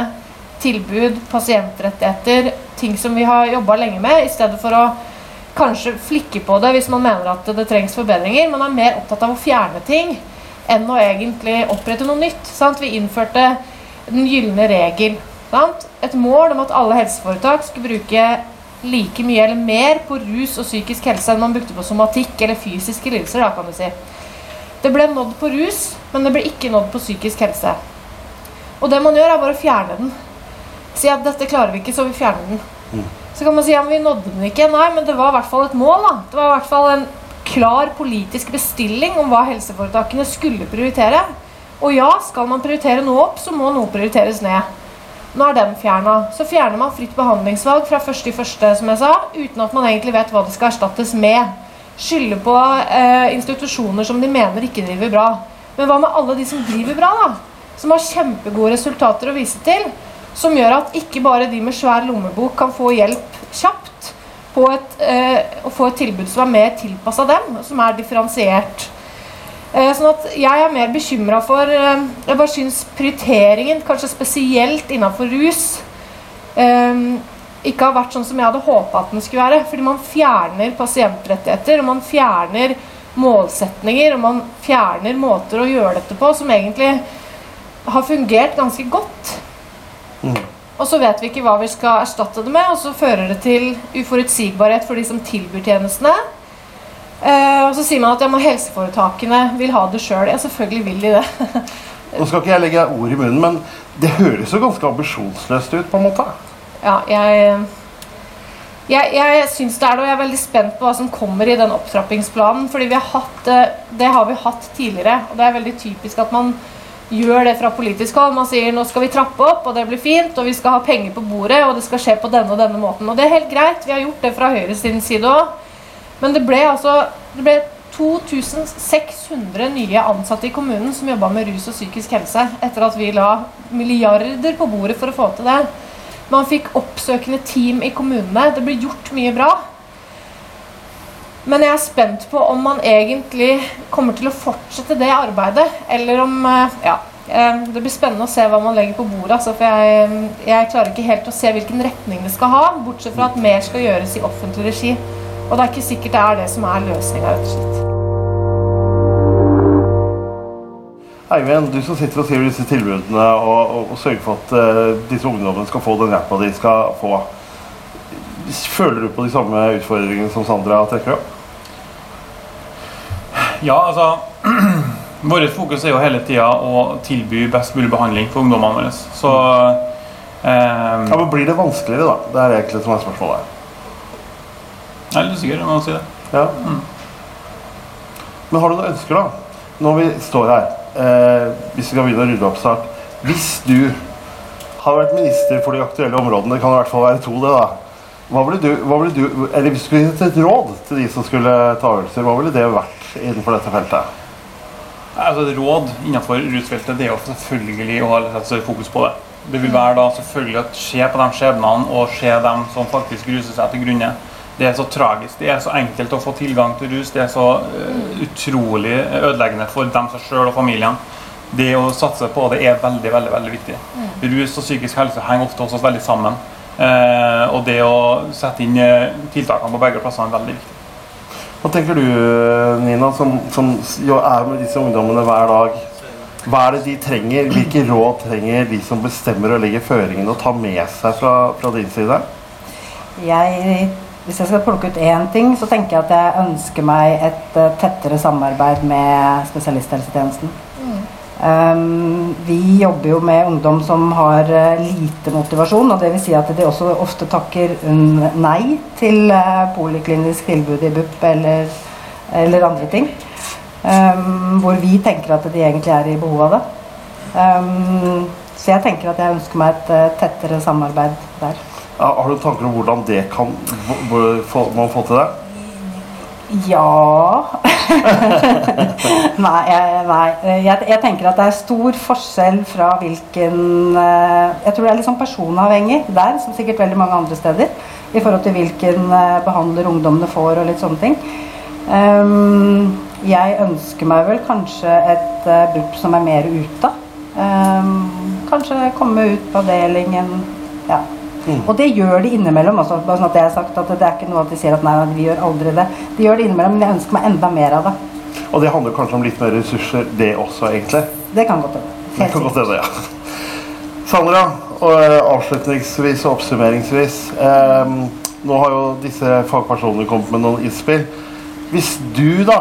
tilbud, 0.62 1.18
pasientrettigheter, 1.30 2.52
ting 2.80 2.96
som 3.00 3.14
vi 3.16 3.24
har 3.28 3.50
jobba 3.50 3.76
lenge 3.80 4.00
med, 4.00 4.24
i 4.24 4.32
stedet 4.32 4.60
for 4.60 4.76
å 4.76 4.86
kanskje 5.56 5.94
flikke 6.08 6.42
på 6.44 6.58
det 6.60 6.74
hvis 6.76 6.90
man 6.92 7.04
mener 7.04 7.30
at 7.32 7.48
det 7.56 7.66
trengs 7.68 7.96
forbedringer. 7.96 8.50
Man 8.52 8.64
er 8.66 8.74
mer 8.76 8.98
opptatt 9.00 9.24
av 9.24 9.32
å 9.32 9.40
fjerne 9.40 9.80
ting 9.88 10.16
enn 10.68 10.84
å 10.90 10.98
egentlig 11.00 11.62
opprette 11.72 12.06
noe 12.06 12.20
nytt. 12.20 12.42
Sant? 12.48 12.82
Vi 12.82 12.96
innførte 12.98 13.54
den 14.08 14.26
gylne 14.28 14.68
regel. 14.70 15.16
Sant? 15.50 15.86
Et 16.04 16.16
mål 16.18 16.56
om 16.56 16.64
at 16.66 16.74
alle 16.76 17.00
helseforetak 17.00 17.64
skulle 17.64 17.88
bruke 17.88 18.26
like 18.86 19.24
mye 19.24 19.46
eller 19.46 19.58
mer 19.58 20.02
på 20.06 20.18
rus 20.20 20.58
og 20.60 20.66
psykisk 20.68 21.08
helse 21.08 21.32
enn 21.32 21.40
man 21.42 21.54
brukte 21.54 21.74
på 21.74 21.84
somatikk 21.86 22.36
eller 22.44 22.58
fysiske 22.60 23.10
lidelser. 23.12 23.42
Da, 23.46 23.54
kan 23.56 23.66
du 23.68 23.74
si. 23.76 23.88
Det 24.86 24.92
ble 24.94 25.08
nådd 25.10 25.32
på 25.40 25.48
rus, 25.50 25.80
men 26.12 26.22
det 26.22 26.30
ble 26.30 26.44
ikke 26.46 26.68
nådd 26.70 26.92
på 26.92 27.00
psykisk 27.02 27.40
helse. 27.42 27.72
Og 28.78 28.90
det 28.92 29.00
man 29.02 29.16
gjør, 29.18 29.32
er 29.34 29.40
bare 29.42 29.56
å 29.56 29.58
fjerne 29.58 29.96
den. 29.98 30.12
Si 30.94 31.10
at 31.10 31.24
dette 31.26 31.48
klarer 31.50 31.72
vi 31.74 31.80
ikke, 31.80 31.94
så 31.96 32.04
vi 32.06 32.14
fjerner 32.14 32.52
den. 32.52 32.60
Mm. 32.92 33.08
Så 33.34 33.42
kan 33.42 33.56
man 33.56 33.66
si 33.66 33.74
ja, 33.74 33.80
men 33.82 33.96
vi 33.96 33.98
nådde 34.04 34.30
den 34.36 34.44
ikke. 34.46 34.68
Nei, 34.70 34.84
men 34.94 35.08
det 35.08 35.16
var 35.18 35.32
i 35.32 35.36
hvert 35.40 35.50
fall 35.50 35.66
et 35.66 35.74
mål. 35.74 36.06
da. 36.06 36.12
Det 36.30 36.38
var 36.38 36.46
i 36.46 36.54
hvert 36.54 36.70
fall 36.70 36.88
en 36.92 37.04
klar 37.50 37.90
politisk 37.98 38.54
bestilling 38.54 39.18
om 39.18 39.34
hva 39.34 39.42
helseforetakene 39.50 40.28
skulle 40.28 40.70
prioritere. 40.70 41.24
Og 41.82 41.98
ja, 41.98 42.12
skal 42.22 42.46
man 42.46 42.62
prioritere 42.62 43.02
noe 43.02 43.26
opp, 43.26 43.42
så 43.42 43.50
må 43.50 43.74
noe 43.74 43.90
prioriteres 43.90 44.38
ned. 44.46 44.70
Nå 45.34 45.50
er 45.50 45.58
den 45.58 45.74
fjerna. 45.82 46.20
Så 46.38 46.46
fjerner 46.46 46.78
man 46.78 46.94
fritt 46.94 47.18
behandlingsvalg 47.18 47.90
fra 47.90 47.98
første 48.06 48.30
i 48.30 48.38
første, 48.38 48.70
som 48.78 48.94
jeg 48.94 49.02
sa, 49.02 49.16
uten 49.34 49.66
at 49.66 49.74
man 49.74 49.90
egentlig 49.90 50.14
vet 50.14 50.30
hva 50.30 50.46
det 50.46 50.54
skal 50.54 50.70
erstattes 50.70 51.10
med. 51.26 51.65
Skylder 51.96 52.40
på 52.44 52.56
eh, 52.92 53.34
institusjoner 53.34 54.04
som 54.04 54.20
de 54.20 54.28
mener 54.28 54.66
ikke 54.66 54.84
driver 54.84 55.12
bra. 55.12 55.28
Men 55.76 55.88
hva 55.88 56.00
med 56.00 56.18
alle 56.18 56.36
de 56.38 56.44
som 56.48 56.64
driver 56.68 56.98
bra, 56.98 57.12
da? 57.22 57.70
Som 57.76 57.92
har 57.92 58.04
kjempegode 58.04 58.74
resultater 58.74 59.30
å 59.30 59.36
vise 59.36 59.60
til? 59.64 59.88
som 60.36 60.56
gjør 60.56 60.80
at 60.80 60.96
ikke 60.98 61.22
bare 61.24 61.48
de 61.50 61.60
med 61.64 61.74
svær 61.74 62.04
lommebok 62.06 62.56
kan 62.58 62.72
få 62.74 62.92
hjelp 62.96 63.38
kjapt 63.56 64.10
på 64.54 64.66
et, 64.72 64.98
eh, 65.00 65.38
og 65.64 65.72
få 65.72 65.88
et 65.90 65.98
tilbud 66.02 66.28
som 66.28 66.44
er 66.44 66.52
mer 66.52 66.76
tilpassa 66.80 67.26
dem, 67.28 67.58
som 67.64 67.80
er 67.80 67.96
differensiert. 67.96 68.88
Eh, 69.72 69.92
sånn 69.96 70.12
at 70.12 70.28
jeg 70.36 70.64
er 70.64 70.72
mer 70.72 70.92
bekymra 70.92 71.42
for 71.44 71.68
eh, 71.68 72.04
Jeg 72.26 72.38
bare 72.38 72.52
syns 72.52 72.84
prioriteringen, 72.96 73.82
kanskje 73.84 74.12
spesielt 74.12 74.92
innenfor 74.92 75.28
rus, 75.32 75.80
eh, 76.56 77.02
ikke 77.66 77.88
har 77.88 77.96
vært 77.96 78.16
sånn 78.16 78.26
som 78.26 78.38
jeg 78.38 78.46
hadde 78.46 78.64
håpa 78.66 79.02
at 79.02 79.14
den 79.14 79.24
skulle 79.24 79.44
være. 79.44 79.64
Fordi 79.70 79.86
man 79.86 80.02
fjerner 80.02 80.74
pasientrettigheter, 80.78 81.82
og 81.82 81.88
man 81.90 82.02
fjerner 82.04 82.76
målsetninger, 83.16 84.16
og 84.16 84.22
man 84.22 84.42
fjerner 84.64 85.16
måter 85.18 85.62
å 85.62 85.70
gjøre 85.70 85.96
dette 86.00 86.18
på 86.18 86.32
som 86.36 86.52
egentlig 86.52 86.92
har 87.86 88.06
fungert 88.06 88.56
ganske 88.58 88.86
godt. 88.92 89.32
Mm. 90.22 90.44
Og 90.76 90.88
så 90.88 90.98
vet 91.00 91.22
vi 91.22 91.30
ikke 91.30 91.44
hva 91.44 91.56
vi 91.60 91.68
skal 91.72 92.02
erstatte 92.04 92.44
det 92.44 92.52
med, 92.52 92.68
og 92.72 92.78
så 92.80 92.92
fører 92.96 93.30
det 93.30 93.38
til 93.44 93.70
uforutsigbarhet 93.96 94.84
for 94.84 94.98
de 94.98 95.06
som 95.08 95.20
tilbyr 95.24 95.64
tjenestene. 95.64 96.12
Eh, 97.22 97.62
og 97.64 97.72
så 97.78 97.84
sier 97.86 98.02
man 98.02 98.16
at 98.18 98.24
ja, 98.26 98.28
helseforetakene 98.28 99.42
vil 99.56 99.72
ha 99.72 99.86
det 99.92 100.02
sjøl. 100.04 100.28
Ja, 100.28 100.36
selvfølgelig 100.40 100.84
vil 100.90 101.00
de 101.06 101.14
det. 101.16 101.62
Nå 102.18 102.26
skal 102.28 102.42
ikke 102.42 102.52
jeg 102.52 102.64
legge 102.66 102.84
ord 102.92 103.12
i 103.12 103.18
munnen, 103.18 103.40
men 103.40 103.56
det 104.00 104.12
høres 104.18 104.52
jo 104.52 104.60
ganske 104.62 104.92
ambisjonsløst 104.92 105.78
ut, 105.78 105.88
på 105.90 106.00
en 106.00 106.06
måte. 106.10 106.28
Ja, 106.82 107.00
jeg 107.10 107.66
jeg, 108.86 109.16
jeg 109.18 109.46
syns 109.50 109.80
det 109.80 109.86
er 109.88 109.96
det, 109.98 110.02
og 110.04 110.06
jeg 110.06 110.14
er 110.14 110.20
veldig 110.20 110.38
spent 110.38 110.74
på 110.78 110.86
hva 110.86 110.92
som 110.94 111.08
kommer 111.10 111.48
i 111.50 111.56
den 111.58 111.72
opptrappingsplanen. 111.74 112.68
fordi 112.70 112.86
vi 112.86 112.94
har 112.94 113.08
hatt, 113.10 113.48
det 113.98 114.10
har 114.14 114.26
vi 114.28 114.36
hatt 114.44 114.68
tidligere, 114.76 115.16
og 115.30 115.36
det 115.36 115.46
er 115.46 115.56
veldig 115.56 115.72
typisk 115.80 116.18
at 116.22 116.34
man 116.34 116.52
gjør 117.10 117.44
det 117.48 117.56
fra 117.58 117.72
politisk 117.74 118.14
hold. 118.14 118.34
Man 118.34 118.46
sier 118.46 118.70
nå 118.74 118.84
skal 118.86 119.02
vi 119.02 119.10
trappe 119.10 119.42
opp, 119.42 119.66
og 119.66 119.74
det 119.74 119.88
blir 119.88 119.98
fint, 119.98 120.38
og 120.38 120.46
vi 120.46 120.54
skal 120.54 120.76
ha 120.76 120.84
penger 120.86 121.10
på 121.16 121.24
bordet, 121.26 121.64
og 121.66 121.74
det 121.74 121.82
skal 121.86 122.02
skje 122.02 122.14
på 122.22 122.30
denne 122.30 122.52
og 122.54 122.60
denne 122.62 122.78
måten. 122.78 123.08
Og 123.10 123.18
det 123.18 123.26
er 123.26 123.34
helt 123.34 123.50
greit, 123.50 123.86
vi 123.86 123.94
har 123.94 124.04
gjort 124.04 124.22
det 124.22 124.34
fra 124.38 124.52
Høyres 124.54 124.84
side 125.06 125.32
òg. 125.34 125.56
Men 126.20 126.32
det 126.32 126.46
ble 126.46 126.62
altså 126.64 127.08
det 127.34 127.42
ble 127.42 127.56
2600 127.96 129.66
nye 129.72 130.02
ansatte 130.12 130.46
i 130.46 130.52
kommunen 130.54 130.94
som 130.94 131.08
jobba 131.08 131.28
med 131.32 131.48
rus 131.48 131.66
og 131.70 131.74
psykisk 131.74 132.12
helse 132.12 132.44
etter 132.62 132.86
at 132.86 132.96
vi 132.96 133.10
la 133.12 133.42
milliarder 133.72 134.54
på 134.56 134.68
bordet 134.68 134.98
for 135.00 135.10
å 135.10 135.16
få 135.16 135.28
til 135.36 135.48
det. 135.48 135.58
Man 136.32 136.46
fikk 136.50 136.72
oppsøkende 136.78 137.38
team 137.46 137.82
i 137.86 137.92
kommunene. 137.94 138.50
Det 138.54 138.64
ble 138.66 138.78
gjort 138.82 139.12
mye 139.14 139.34
bra. 139.36 139.50
Men 141.46 141.62
jeg 141.62 141.70
er 141.70 141.82
spent 141.82 142.24
på 142.30 142.40
om 142.42 142.64
man 142.66 142.80
egentlig 142.82 143.60
kommer 143.94 144.16
til 144.18 144.26
å 144.26 144.34
fortsette 144.34 144.96
det 144.98 145.12
arbeidet, 145.14 145.68
eller 145.88 146.24
om 146.24 146.40
eh, 146.50 146.80
Ja. 146.88 146.98
Eh, 147.26 147.62
det 147.74 147.80
blir 147.82 147.90
spennende 147.90 148.26
å 148.26 148.30
se 148.30 148.44
hva 148.46 148.60
man 148.62 148.74
legger 148.78 148.98
på 148.98 149.06
bordet. 149.06 149.38
Altså, 149.38 149.54
for 149.54 149.66
jeg, 149.66 150.28
jeg, 150.46 150.68
klarer 150.70 150.92
ikke 150.92 151.06
helt 151.06 151.30
å 151.30 151.34
se 151.34 151.50
hvilken 151.54 151.82
retning 151.86 152.22
det 152.22 152.34
skal 152.34 152.54
ha, 152.54 152.62
bortsett 152.86 153.18
fra 153.18 153.30
at 153.30 153.40
mer 153.42 153.58
skal 153.66 153.82
gjøres 153.86 154.14
i 154.18 154.24
offentlig 154.26 154.70
regi. 154.70 154.94
Og 155.46 155.56
det 155.56 155.60
er 155.64 155.74
ikke 155.74 155.90
sikkert 155.90 156.16
det 156.16 156.22
er 156.22 156.40
det 156.42 156.48
som 156.54 156.70
er 156.70 156.88
løsninga, 156.90 157.34
rett 157.34 157.50
og 157.50 157.52
slett. 157.54 157.85
Eivind, 161.28 161.72
du 161.72 161.80
som 161.82 161.96
sitter 161.98 162.20
og 162.22 162.28
skriver 162.28 162.44
disse 162.46 162.62
tilbudene 162.70 163.22
og, 163.34 163.70
og, 163.76 163.88
og 163.90 163.98
sørger 163.98 164.20
for 164.22 164.38
at 164.38 164.52
uh, 164.54 165.08
disse 165.10 165.26
ungdommene 165.26 165.66
skal 165.66 165.82
få 165.82 165.96
den 165.98 166.12
hjelpa 166.14 166.38
de 166.38 166.50
skal 166.54 166.92
få. 167.00 167.16
Føler 168.76 169.00
du 169.02 169.08
på 169.10 169.24
de 169.26 169.32
samme 169.34 169.62
utfordringene 169.74 170.30
som 170.30 170.46
Sandra 170.46 170.84
trekker 170.86 171.16
opp? 171.16 171.32
Ja, 173.66 173.80
altså 173.88 174.18
Vårt 175.26 175.50
fokus 175.56 175.82
er 175.82 175.96
jo 175.96 175.98
hele 175.98 176.20
tida 176.28 176.46
å 176.46 177.00
tilby 177.02 177.48
best 177.50 177.74
mulig 177.74 177.90
behandling 177.90 178.28
for 178.30 178.44
ungdommene 178.44 178.84
våre. 178.84 178.94
Så 178.94 179.32
eh, 180.46 180.46
Ja, 180.46 181.16
Men 181.16 181.30
blir 181.32 181.48
det 181.48 181.56
vanskeligere, 181.58 182.06
da? 182.06 182.30
Det 182.30 182.42
er 182.44 182.58
egentlig 182.60 182.84
som 182.84 182.94
er 182.94 183.02
spørsmålet. 183.02 183.54
Jeg 185.10 185.18
er 185.18 185.26
litt 185.26 185.40
usikker 185.40 185.66
på 185.66 185.78
å 185.80 185.82
si 185.82 185.96
det. 185.96 186.04
Ja. 186.36 186.46
Mm. 186.62 186.78
Men 188.52 188.60
har 188.62 188.68
du 188.70 188.76
noen 188.76 188.92
ønsker, 188.92 189.18
da? 189.18 189.64
Når 189.82 189.98
vi 189.98 190.10
står 190.28 190.52
her, 190.52 190.68
eh, 190.96 191.48
hvis 191.74 191.84
vi 191.84 191.88
skal 191.92 192.06
begynne 192.06 192.24
å 192.24 192.30
rydde 192.32 192.48
opp 192.48 192.60
snart 192.60 192.86
Hvis 193.26 193.48
du 193.66 193.90
har 194.82 195.00
vært 195.00 195.16
minister 195.16 195.60
for 195.64 195.74
de 195.74 195.82
aktuelle 195.82 196.18
områdene, 196.18 196.56
det 196.56 196.62
kan 196.62 196.74
i 196.74 196.78
hvert 196.80 196.92
fall 196.92 197.06
være 197.08 197.22
to, 197.24 197.34
det, 197.42 197.52
da. 197.52 197.66
Hva 198.26 198.42
ville 198.46 198.60
du, 198.62 198.84
hva 198.86 199.00
ville 199.02 199.14
du, 199.14 199.48
eller 199.52 199.70
Hvis 199.70 199.84
du 199.84 199.88
skulle 199.88 200.04
gitt 200.08 200.22
et 200.26 200.38
råd 200.42 200.76
til 200.88 201.02
de 201.02 201.08
som 201.10 201.26
skulle 201.26 201.56
ta 201.82 201.96
øvelser, 201.98 202.26
hva 202.26 202.36
ville 202.40 202.54
det 202.54 202.68
vært? 202.74 202.96
innenfor 203.22 203.56
dette 203.56 203.72
feltet? 203.72 204.22
Altså, 205.16 205.46
et 205.46 205.56
råd 205.56 205.88
innenfor 206.04 206.42
rusfeltet 206.52 206.98
det 206.98 207.06
er 207.06 207.14
jo 207.14 207.20
selvfølgelig 207.24 208.00
å 208.04 208.18
ha 208.34 208.42
fokus 208.66 208.90
på 208.92 209.06
det. 209.06 209.12
Det 209.52 209.60
vil 209.62 209.72
være 209.72 209.94
da 209.96 210.08
selvfølgelig 210.16 210.58
å 210.60 210.64
se 210.76 211.06
på 211.12 211.20
de 211.22 211.26
skjebnene 211.38 211.92
og 211.94 212.16
se 212.18 212.32
dem 212.48 212.64
som 212.74 212.88
faktisk 212.90 213.28
ruser 213.30 213.54
seg 213.54 213.72
til 213.72 213.84
grunne. 213.86 214.10
Det 214.58 214.66
er 214.66 214.72
så 214.76 214.86
tragisk. 214.88 215.38
Det 215.38 215.50
er 215.52 215.58
så 215.60 215.74
enkelt 215.76 216.14
å 216.16 216.20
få 216.22 216.32
tilgang 216.38 216.76
til 216.80 216.88
rus. 216.94 217.10
Det 217.12 217.22
er 217.26 217.28
så 217.32 217.46
uh, 217.60 218.20
utrolig 218.24 218.94
ødeleggende 219.20 219.66
for 219.72 219.90
dem 219.92 220.08
seg 220.12 220.22
sjøl 220.28 220.48
og 220.48 220.54
familien. 220.56 220.96
Det 221.56 221.74
å 221.78 221.90
satse 221.94 222.28
på 222.32 222.46
det 222.52 222.62
er 222.64 222.78
veldig 222.82 223.12
veldig, 223.12 223.32
veldig 223.34 223.52
viktig. 223.52 223.76
Mm. 223.96 224.06
Rus 224.32 224.56
og 224.56 224.64
psykisk 224.64 224.96
helse 224.98 225.24
henger 225.26 225.46
ofte 225.46 225.66
også 225.66 225.82
veldig 225.82 226.00
sammen. 226.04 226.38
Uh, 226.76 227.52
og 227.56 227.62
det 227.68 227.82
å 227.84 228.32
sette 228.36 228.64
inn 228.64 228.80
uh, 228.80 229.12
tiltakene 229.34 229.76
på 229.76 229.82
begge 229.84 230.00
plassene 230.04 230.30
er 230.30 230.38
veldig 230.38 230.56
viktig. 230.56 230.72
Hva 231.60 231.72
tenker 231.72 231.98
du, 231.98 232.02
Nina, 232.84 233.08
som, 233.16 233.38
som 233.50 233.72
er 233.74 234.44
med 234.46 234.60
disse 234.62 234.78
ungdommene 234.78 235.24
hver 235.26 235.48
dag? 235.50 235.78
Hva 236.46 236.60
er 236.68 236.76
det 236.76 236.82
de 236.84 236.92
trenger? 237.02 237.48
Hvilke 237.50 237.82
råd 237.88 238.20
trenger 238.22 238.68
de 238.70 238.78
som 238.86 239.00
bestemmer 239.02 239.56
og 239.56 239.64
legger 239.64 239.82
føringene, 239.82 240.30
å 240.30 240.38
ta 240.38 240.52
med 240.54 240.78
seg 240.94 241.16
fra, 241.18 241.32
fra 241.58 241.72
din 241.74 241.88
side? 241.90 242.20
Jeg, 243.26 243.88
hvis 244.26 244.40
jeg 244.42 244.50
skal 244.50 244.62
plukke 244.66 244.90
ut 244.90 244.96
én 244.98 245.28
ting, 245.32 245.52
så 245.58 245.68
tenker 245.70 245.96
jeg 245.96 246.04
at 246.04 246.14
jeg 246.16 246.46
ønsker 246.46 246.86
meg 246.86 247.20
et 247.28 247.58
uh, 247.58 247.68
tettere 247.78 248.18
samarbeid 248.18 248.82
med 248.82 249.46
spesialisthelsetjenesten. 249.52 250.50
Um, 251.36 252.34
vi 252.46 252.78
jobber 252.80 253.10
jo 253.10 253.18
med 253.20 253.46
ungdom 253.46 253.82
som 253.84 254.08
har 254.16 254.48
uh, 254.50 254.80
lite 254.80 255.30
motivasjon. 255.30 255.92
og 255.92 256.00
Dvs. 256.00 256.24
Si 256.24 256.34
at 256.34 256.50
de 256.56 256.66
også 256.66 256.94
ofte 257.04 257.28
takker 257.30 257.76
nei 258.40 258.78
til 258.98 259.30
uh, 259.30 259.68
poliklinisk 259.76 260.48
tilbud 260.48 260.82
i 260.82 260.90
BUP 260.96 261.22
eller, 261.30 261.70
eller 262.32 262.66
andre 262.70 262.90
ting. 262.90 263.10
Um, 263.84 264.58
hvor 264.64 264.80
vi 264.82 264.98
tenker 265.04 265.36
at 265.36 265.46
de 265.52 265.62
egentlig 265.62 265.94
er 265.94 266.10
i 266.10 266.18
behov 266.18 266.48
av 266.48 266.56
det. 266.56 266.62
Um, 267.36 268.26
så 268.56 268.72
jeg 268.72 268.86
tenker 268.88 269.12
at 269.12 269.22
jeg 269.22 269.38
ønsker 269.38 269.60
meg 269.60 269.76
et 269.76 270.18
tettere 270.18 270.58
samarbeid 270.64 271.14
der. 271.38 271.66
Har 271.98 272.28
du 272.28 272.36
tanker 272.38 272.68
om 272.68 272.76
hvordan 272.76 273.04
det 273.08 273.24
kan 273.32 273.52
man 274.76 274.88
få 274.92 275.02
til 275.06 275.16
det? 275.16 275.26
Ja 276.68 277.42
Nei, 279.46 279.62
jeg, 279.66 280.02
nei. 280.06 280.26
Jeg, 280.42 280.78
jeg, 280.88 280.98
tenker 281.02 281.28
at 281.30 281.38
det 281.38 281.46
er 281.46 281.56
stor 281.56 281.98
forskjell 281.98 282.60
fra 282.68 282.92
hvilken 283.00 283.96
eh, 283.98 284.52
Jeg 284.66 284.74
tror 284.74 284.84
det 284.84 284.90
er 284.92 285.00
litt 285.00 285.08
sånn 285.08 285.18
personavhengig 285.18 286.00
der, 286.06 286.38
som 286.42 286.54
sikkert 286.54 286.82
veldig 286.84 286.98
mange 286.98 287.18
andre 287.18 287.38
steder, 287.38 287.72
i 288.12 288.20
forhold 288.20 288.44
til 288.46 288.54
hvilken 288.58 289.10
eh, 289.10 289.40
behandler 289.46 289.90
ungdommene 289.90 290.30
får 290.30 290.62
og 290.62 290.70
litt 290.70 290.82
sånne 290.82 291.02
ting. 291.02 291.18
Um, 291.86 292.96
jeg 293.26 293.58
ønsker 293.62 294.08
meg 294.10 294.26
vel 294.26 294.40
kanskje 294.46 294.90
et 295.14 295.46
uh, 295.46 295.68
BUP 295.74 295.98
som 295.98 296.16
er 296.18 296.24
mer 296.26 296.48
ute. 296.50 296.90
Um, 297.38 297.92
kanskje 298.50 298.90
komme 298.98 299.28
ut 299.34 299.52
på 299.52 299.62
avdelingen. 299.62 300.32
Ja. 300.90 301.04
Mm. 301.46 301.62
Og 301.62 301.72
det 301.78 301.86
gjør 301.94 302.20
de 302.24 302.32
innimellom. 302.34 302.80
Også, 302.82 302.98
bare 303.06 303.20
sånn 303.20 303.30
at 303.30 303.38
jeg 303.38 303.46
har 303.46 303.54
sagt 303.54 303.78
at 303.78 303.90
Det 303.92 304.02
er 304.02 304.14
ikke 304.18 304.30
noe 304.30 304.42
at 304.42 304.52
de 304.52 304.58
sier 304.58 304.74
at 304.74 304.84
nei, 304.86 304.94
vi 305.14 305.26
gjør 305.28 305.44
aldri 305.48 305.74
det. 305.76 305.86
De 306.16 306.26
gjør 306.26 306.40
det 306.40 306.48
innimellom, 306.48 306.76
men 306.76 306.86
jeg 306.86 306.96
ønsker 306.98 307.18
meg 307.18 307.28
enda 307.30 307.50
mer 307.54 307.76
av 307.78 307.90
det. 307.90 307.96
Og 308.52 308.62
det 308.62 308.72
handler 308.72 308.94
kanskje 308.96 309.18
om 309.18 309.26
litt 309.26 309.40
mer 309.42 309.52
ressurser, 309.54 310.06
det 310.18 310.32
også, 310.38 310.70
egentlig? 310.70 311.02
Det 311.34 311.46
kan 311.48 311.62
godt 311.64 311.78
hende. 311.78 311.92
Det 312.16 312.30
kan 312.32 312.46
godt 312.46 312.56
hende, 312.56 312.78
ja. 312.78 312.84
Sandra, 314.06 314.42
eh, 314.80 315.18
avslutningsvis 315.34 316.24
og 316.24 316.36
oppsummeringsvis. 316.36 317.18
Eh, 317.42 317.94
nå 318.46 318.58
har 318.62 318.72
jo 318.72 318.82
disse 319.02 319.42
fagpersonene 319.50 320.06
kommet 320.08 320.30
med 320.32 320.44
noen 320.44 320.64
innspill. 320.64 321.04
Hvis 321.72 321.96
du, 322.16 322.44
da, 322.46 322.60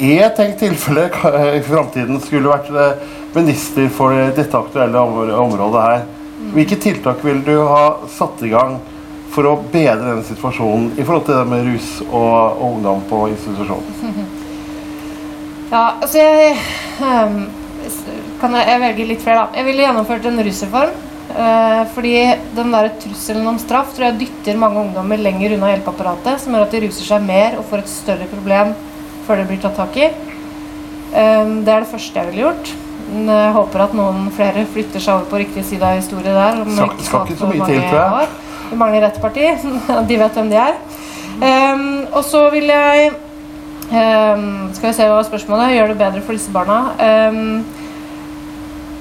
i 0.00 0.16
et 0.20 0.34
tenkt 0.36 0.58
tilfelle 0.60 1.06
i 1.58 1.62
framtiden 1.64 2.20
skulle 2.24 2.50
vært 2.52 2.72
eh, 2.72 3.06
minister 3.36 3.88
for 3.92 4.16
dette 4.36 4.58
aktuelle 4.58 5.00
området 5.00 5.84
her, 5.84 6.06
hvilke 6.36 6.76
tiltak 6.80 7.24
vil 7.24 7.40
du 7.44 7.56
ha 7.64 8.08
satt 8.12 8.42
i 8.44 8.52
gang 8.52 8.78
for 9.32 9.48
å 9.48 9.56
bedre 9.72 10.00
denne 10.00 10.24
situasjonen 10.24 10.94
i 10.96 11.04
forhold 11.04 11.26
til 11.28 11.38
det 11.38 11.46
med 11.50 11.64
rus 11.68 11.88
og, 12.06 12.32
og 12.56 12.66
ungdom 12.74 13.06
på 13.10 13.26
institusjon? 13.34 13.86
Ja, 15.66 15.96
altså 15.98 16.20
jeg 16.22 16.52
um, 17.02 17.40
Kan 18.38 18.52
jeg, 18.54 18.68
jeg 18.70 18.82
velge 18.84 19.06
litt 19.08 19.22
flere, 19.24 19.40
da. 19.40 19.58
Jeg 19.58 19.66
ville 19.66 19.82
gjennomført 19.82 20.28
en 20.30 20.42
rusreform. 20.46 20.92
Uh, 21.26 21.82
fordi 21.90 22.12
den 22.54 22.70
der 22.70 22.92
trusselen 23.02 23.48
om 23.50 23.58
straff 23.58 23.90
tror 23.96 24.06
jeg 24.06 24.20
dytter 24.20 24.60
mange 24.62 24.84
ungdommer 24.84 25.18
lenger 25.18 25.56
unna 25.56 25.72
hjelpeapparatet, 25.72 26.38
som 26.44 26.54
gjør 26.54 26.68
at 26.68 26.76
de 26.76 26.84
ruser 26.86 27.08
seg 27.08 27.26
mer 27.26 27.58
og 27.58 27.66
får 27.66 27.82
et 27.82 27.90
større 27.90 28.30
problem 28.30 28.72
før 29.26 29.42
det 29.42 29.48
blir 29.50 29.62
tatt 29.64 29.78
tak 29.80 29.98
i. 29.98 30.10
Um, 31.10 31.64
det 31.66 31.74
er 31.74 31.82
det 31.82 31.90
første 31.90 32.22
jeg 32.22 32.30
ville 32.30 32.46
gjort. 32.46 32.74
Jeg 33.06 33.52
håper 33.54 33.84
at 33.84 33.94
noen 33.94 34.26
flere 34.34 34.64
flytter 34.66 35.02
seg 35.02 35.14
over 35.14 35.30
på 35.30 35.38
riktig 35.44 35.62
side 35.66 35.86
av 35.86 36.00
historien 36.00 36.34
der. 36.34 36.60
Om 36.64 36.72
skal, 36.74 36.96
skal 37.06 37.28
ikke 37.28 37.38
så 37.38 37.50
mye 37.52 37.68
til, 37.68 37.80
tror 37.86 38.20
jeg. 38.20 38.34
Vi 38.66 38.78
mangler 38.80 39.06
rett 39.06 39.20
parti. 39.22 39.46
De 40.10 40.18
vet 40.18 40.40
hvem 40.40 40.50
de 40.50 40.58
er. 40.58 40.78
Um, 41.36 42.06
og 42.16 42.22
så 42.24 42.46
vil 42.48 42.70
jeg 42.72 43.10
um, 43.92 44.70
Skal 44.72 44.86
vi 44.88 44.92
se 44.96 45.04
hva 45.10 45.18
spørsmålet 45.26 45.74
Gjør 45.74 45.90
det 45.92 45.98
bedre 46.00 46.22
for 46.24 46.32
disse 46.32 46.52
barna. 46.54 46.78
Um, 46.96 47.66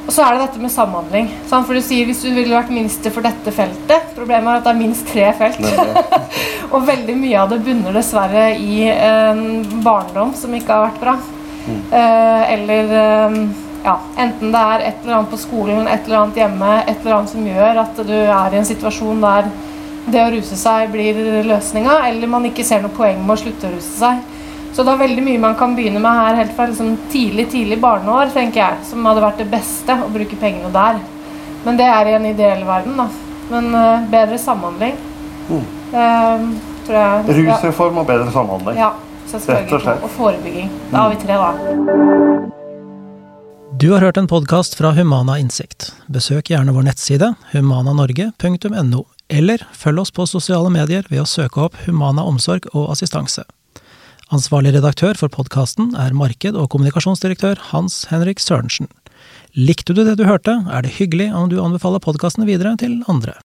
og 0.06 0.12
så 0.14 0.26
er 0.26 0.36
det 0.36 0.42
dette 0.44 0.62
med 0.62 0.74
samhandling. 0.74 1.30
Sant? 1.48 1.66
For 1.66 1.74
du 1.74 1.82
sier 1.82 2.06
Hvis 2.06 2.22
du 2.26 2.28
ville 2.30 2.54
vært 2.54 2.74
minister 2.76 3.14
for 3.16 3.26
dette 3.26 3.54
feltet 3.56 4.12
Problemet 4.18 4.52
er 4.52 4.60
at 4.60 4.68
det 4.68 4.74
er 4.74 4.82
minst 4.84 5.08
tre 5.10 5.32
felt. 5.40 5.64
og 6.74 6.86
veldig 6.86 7.16
mye 7.24 7.40
av 7.42 7.56
det 7.56 7.64
bunner 7.66 7.96
dessverre 7.96 8.50
i 8.60 8.84
en 8.92 9.46
barndom 9.86 10.36
som 10.38 10.54
ikke 10.54 10.76
har 10.76 10.90
vært 10.90 11.02
bra. 11.02 11.16
Mm. 11.66 11.80
Uh, 11.90 12.44
eller 12.52 12.98
ja, 13.86 13.96
enten 14.18 14.52
det 14.54 14.62
er 14.74 14.84
et 14.88 15.04
eller 15.04 15.20
annet 15.20 15.32
på 15.32 15.40
skolen, 15.40 15.88
et 15.88 16.08
eller 16.08 16.24
annet 16.24 16.40
hjemme, 16.42 16.72
et 16.84 16.98
eller 16.98 17.18
annet 17.20 17.34
som 17.36 17.48
gjør 17.48 17.82
at 17.84 18.00
du 18.08 18.16
er 18.18 18.54
i 18.56 18.60
en 18.60 18.68
situasjon 18.68 19.22
der 19.22 19.50
det 20.06 20.22
å 20.22 20.32
ruse 20.34 20.58
seg 20.58 20.92
blir 20.94 21.18
løsninga, 21.46 22.00
eller 22.10 22.30
man 22.30 22.46
ikke 22.50 22.66
ser 22.66 22.84
noe 22.84 22.94
poeng 22.94 23.22
med 23.22 23.36
å 23.36 23.42
slutte 23.42 23.70
å 23.70 23.74
ruse 23.74 23.94
seg. 23.98 24.22
Så 24.76 24.84
det 24.84 24.92
er 24.92 25.02
veldig 25.06 25.24
mye 25.24 25.42
man 25.42 25.56
kan 25.58 25.74
begynne 25.78 26.02
med 26.04 26.20
her 26.20 26.42
helt 26.42 26.56
fra 26.58 26.68
liksom 26.68 26.98
tidlig 27.14 27.48
tidlig 27.54 27.80
barneår, 27.82 28.34
tenker 28.36 28.62
jeg, 28.62 28.82
som 28.90 29.06
hadde 29.08 29.24
vært 29.24 29.40
det 29.42 29.48
beste, 29.54 29.96
å 29.96 30.10
bruke 30.12 30.38
pengene 30.42 30.72
der. 30.74 31.00
Men 31.66 31.80
det 31.80 31.88
er 31.90 32.10
i 32.12 32.18
en 32.18 32.28
ideell 32.30 32.66
verden, 32.68 33.00
da. 33.00 33.08
Men 33.50 33.70
uh, 33.74 34.10
bedre 34.12 34.38
samhandling. 34.42 34.98
Mm. 35.48 35.64
Uh, 35.94 36.50
tror 36.86 37.00
jeg 37.00 37.40
Rusreform 37.40 38.02
og 38.04 38.10
bedre 38.10 38.34
samhandling. 38.34 38.82
Ja, 38.82 38.92
selvfølgelig. 39.32 39.80
Og, 39.96 40.04
og 40.10 40.14
forebygging. 40.20 40.76
Da 40.92 41.06
har 41.06 41.16
vi 41.16 41.24
tre, 41.24 41.40
da. 41.40 42.55
Du 43.80 43.92
har 43.92 44.00
hørt 44.00 44.18
en 44.18 44.28
podkast 44.28 44.76
fra 44.80 44.94
Humana 44.96 45.34
Innsikt. 45.40 45.90
Besøk 46.08 46.48
gjerne 46.48 46.72
vår 46.72 46.86
nettside 46.88 47.28
humananorge.no, 47.52 49.02
eller 49.28 49.66
følg 49.76 50.00
oss 50.00 50.14
på 50.16 50.24
sosiale 50.32 50.72
medier 50.72 51.04
ved 51.10 51.20
å 51.20 51.28
søke 51.28 51.66
opp 51.66 51.76
Humana 51.84 52.24
omsorg 52.24 52.70
og 52.72 52.88
assistanse. 52.94 53.44
Ansvarlig 54.32 54.72
redaktør 54.78 55.20
for 55.20 55.34
podkasten 55.34 55.92
er 56.00 56.16
marked- 56.16 56.56
og 56.56 56.70
kommunikasjonsdirektør 56.72 57.60
Hans 57.74 58.06
Henrik 58.14 58.40
Sørensen. 58.40 58.88
Likte 59.60 59.92
du 59.92 60.06
det 60.06 60.16
du 60.22 60.24
hørte, 60.30 60.56
er 60.72 60.88
det 60.88 60.96
hyggelig 60.96 61.34
om 61.36 61.52
du 61.52 61.60
anbefaler 61.60 62.00
podkasten 62.00 62.48
videre 62.48 62.78
til 62.80 63.02
andre. 63.12 63.36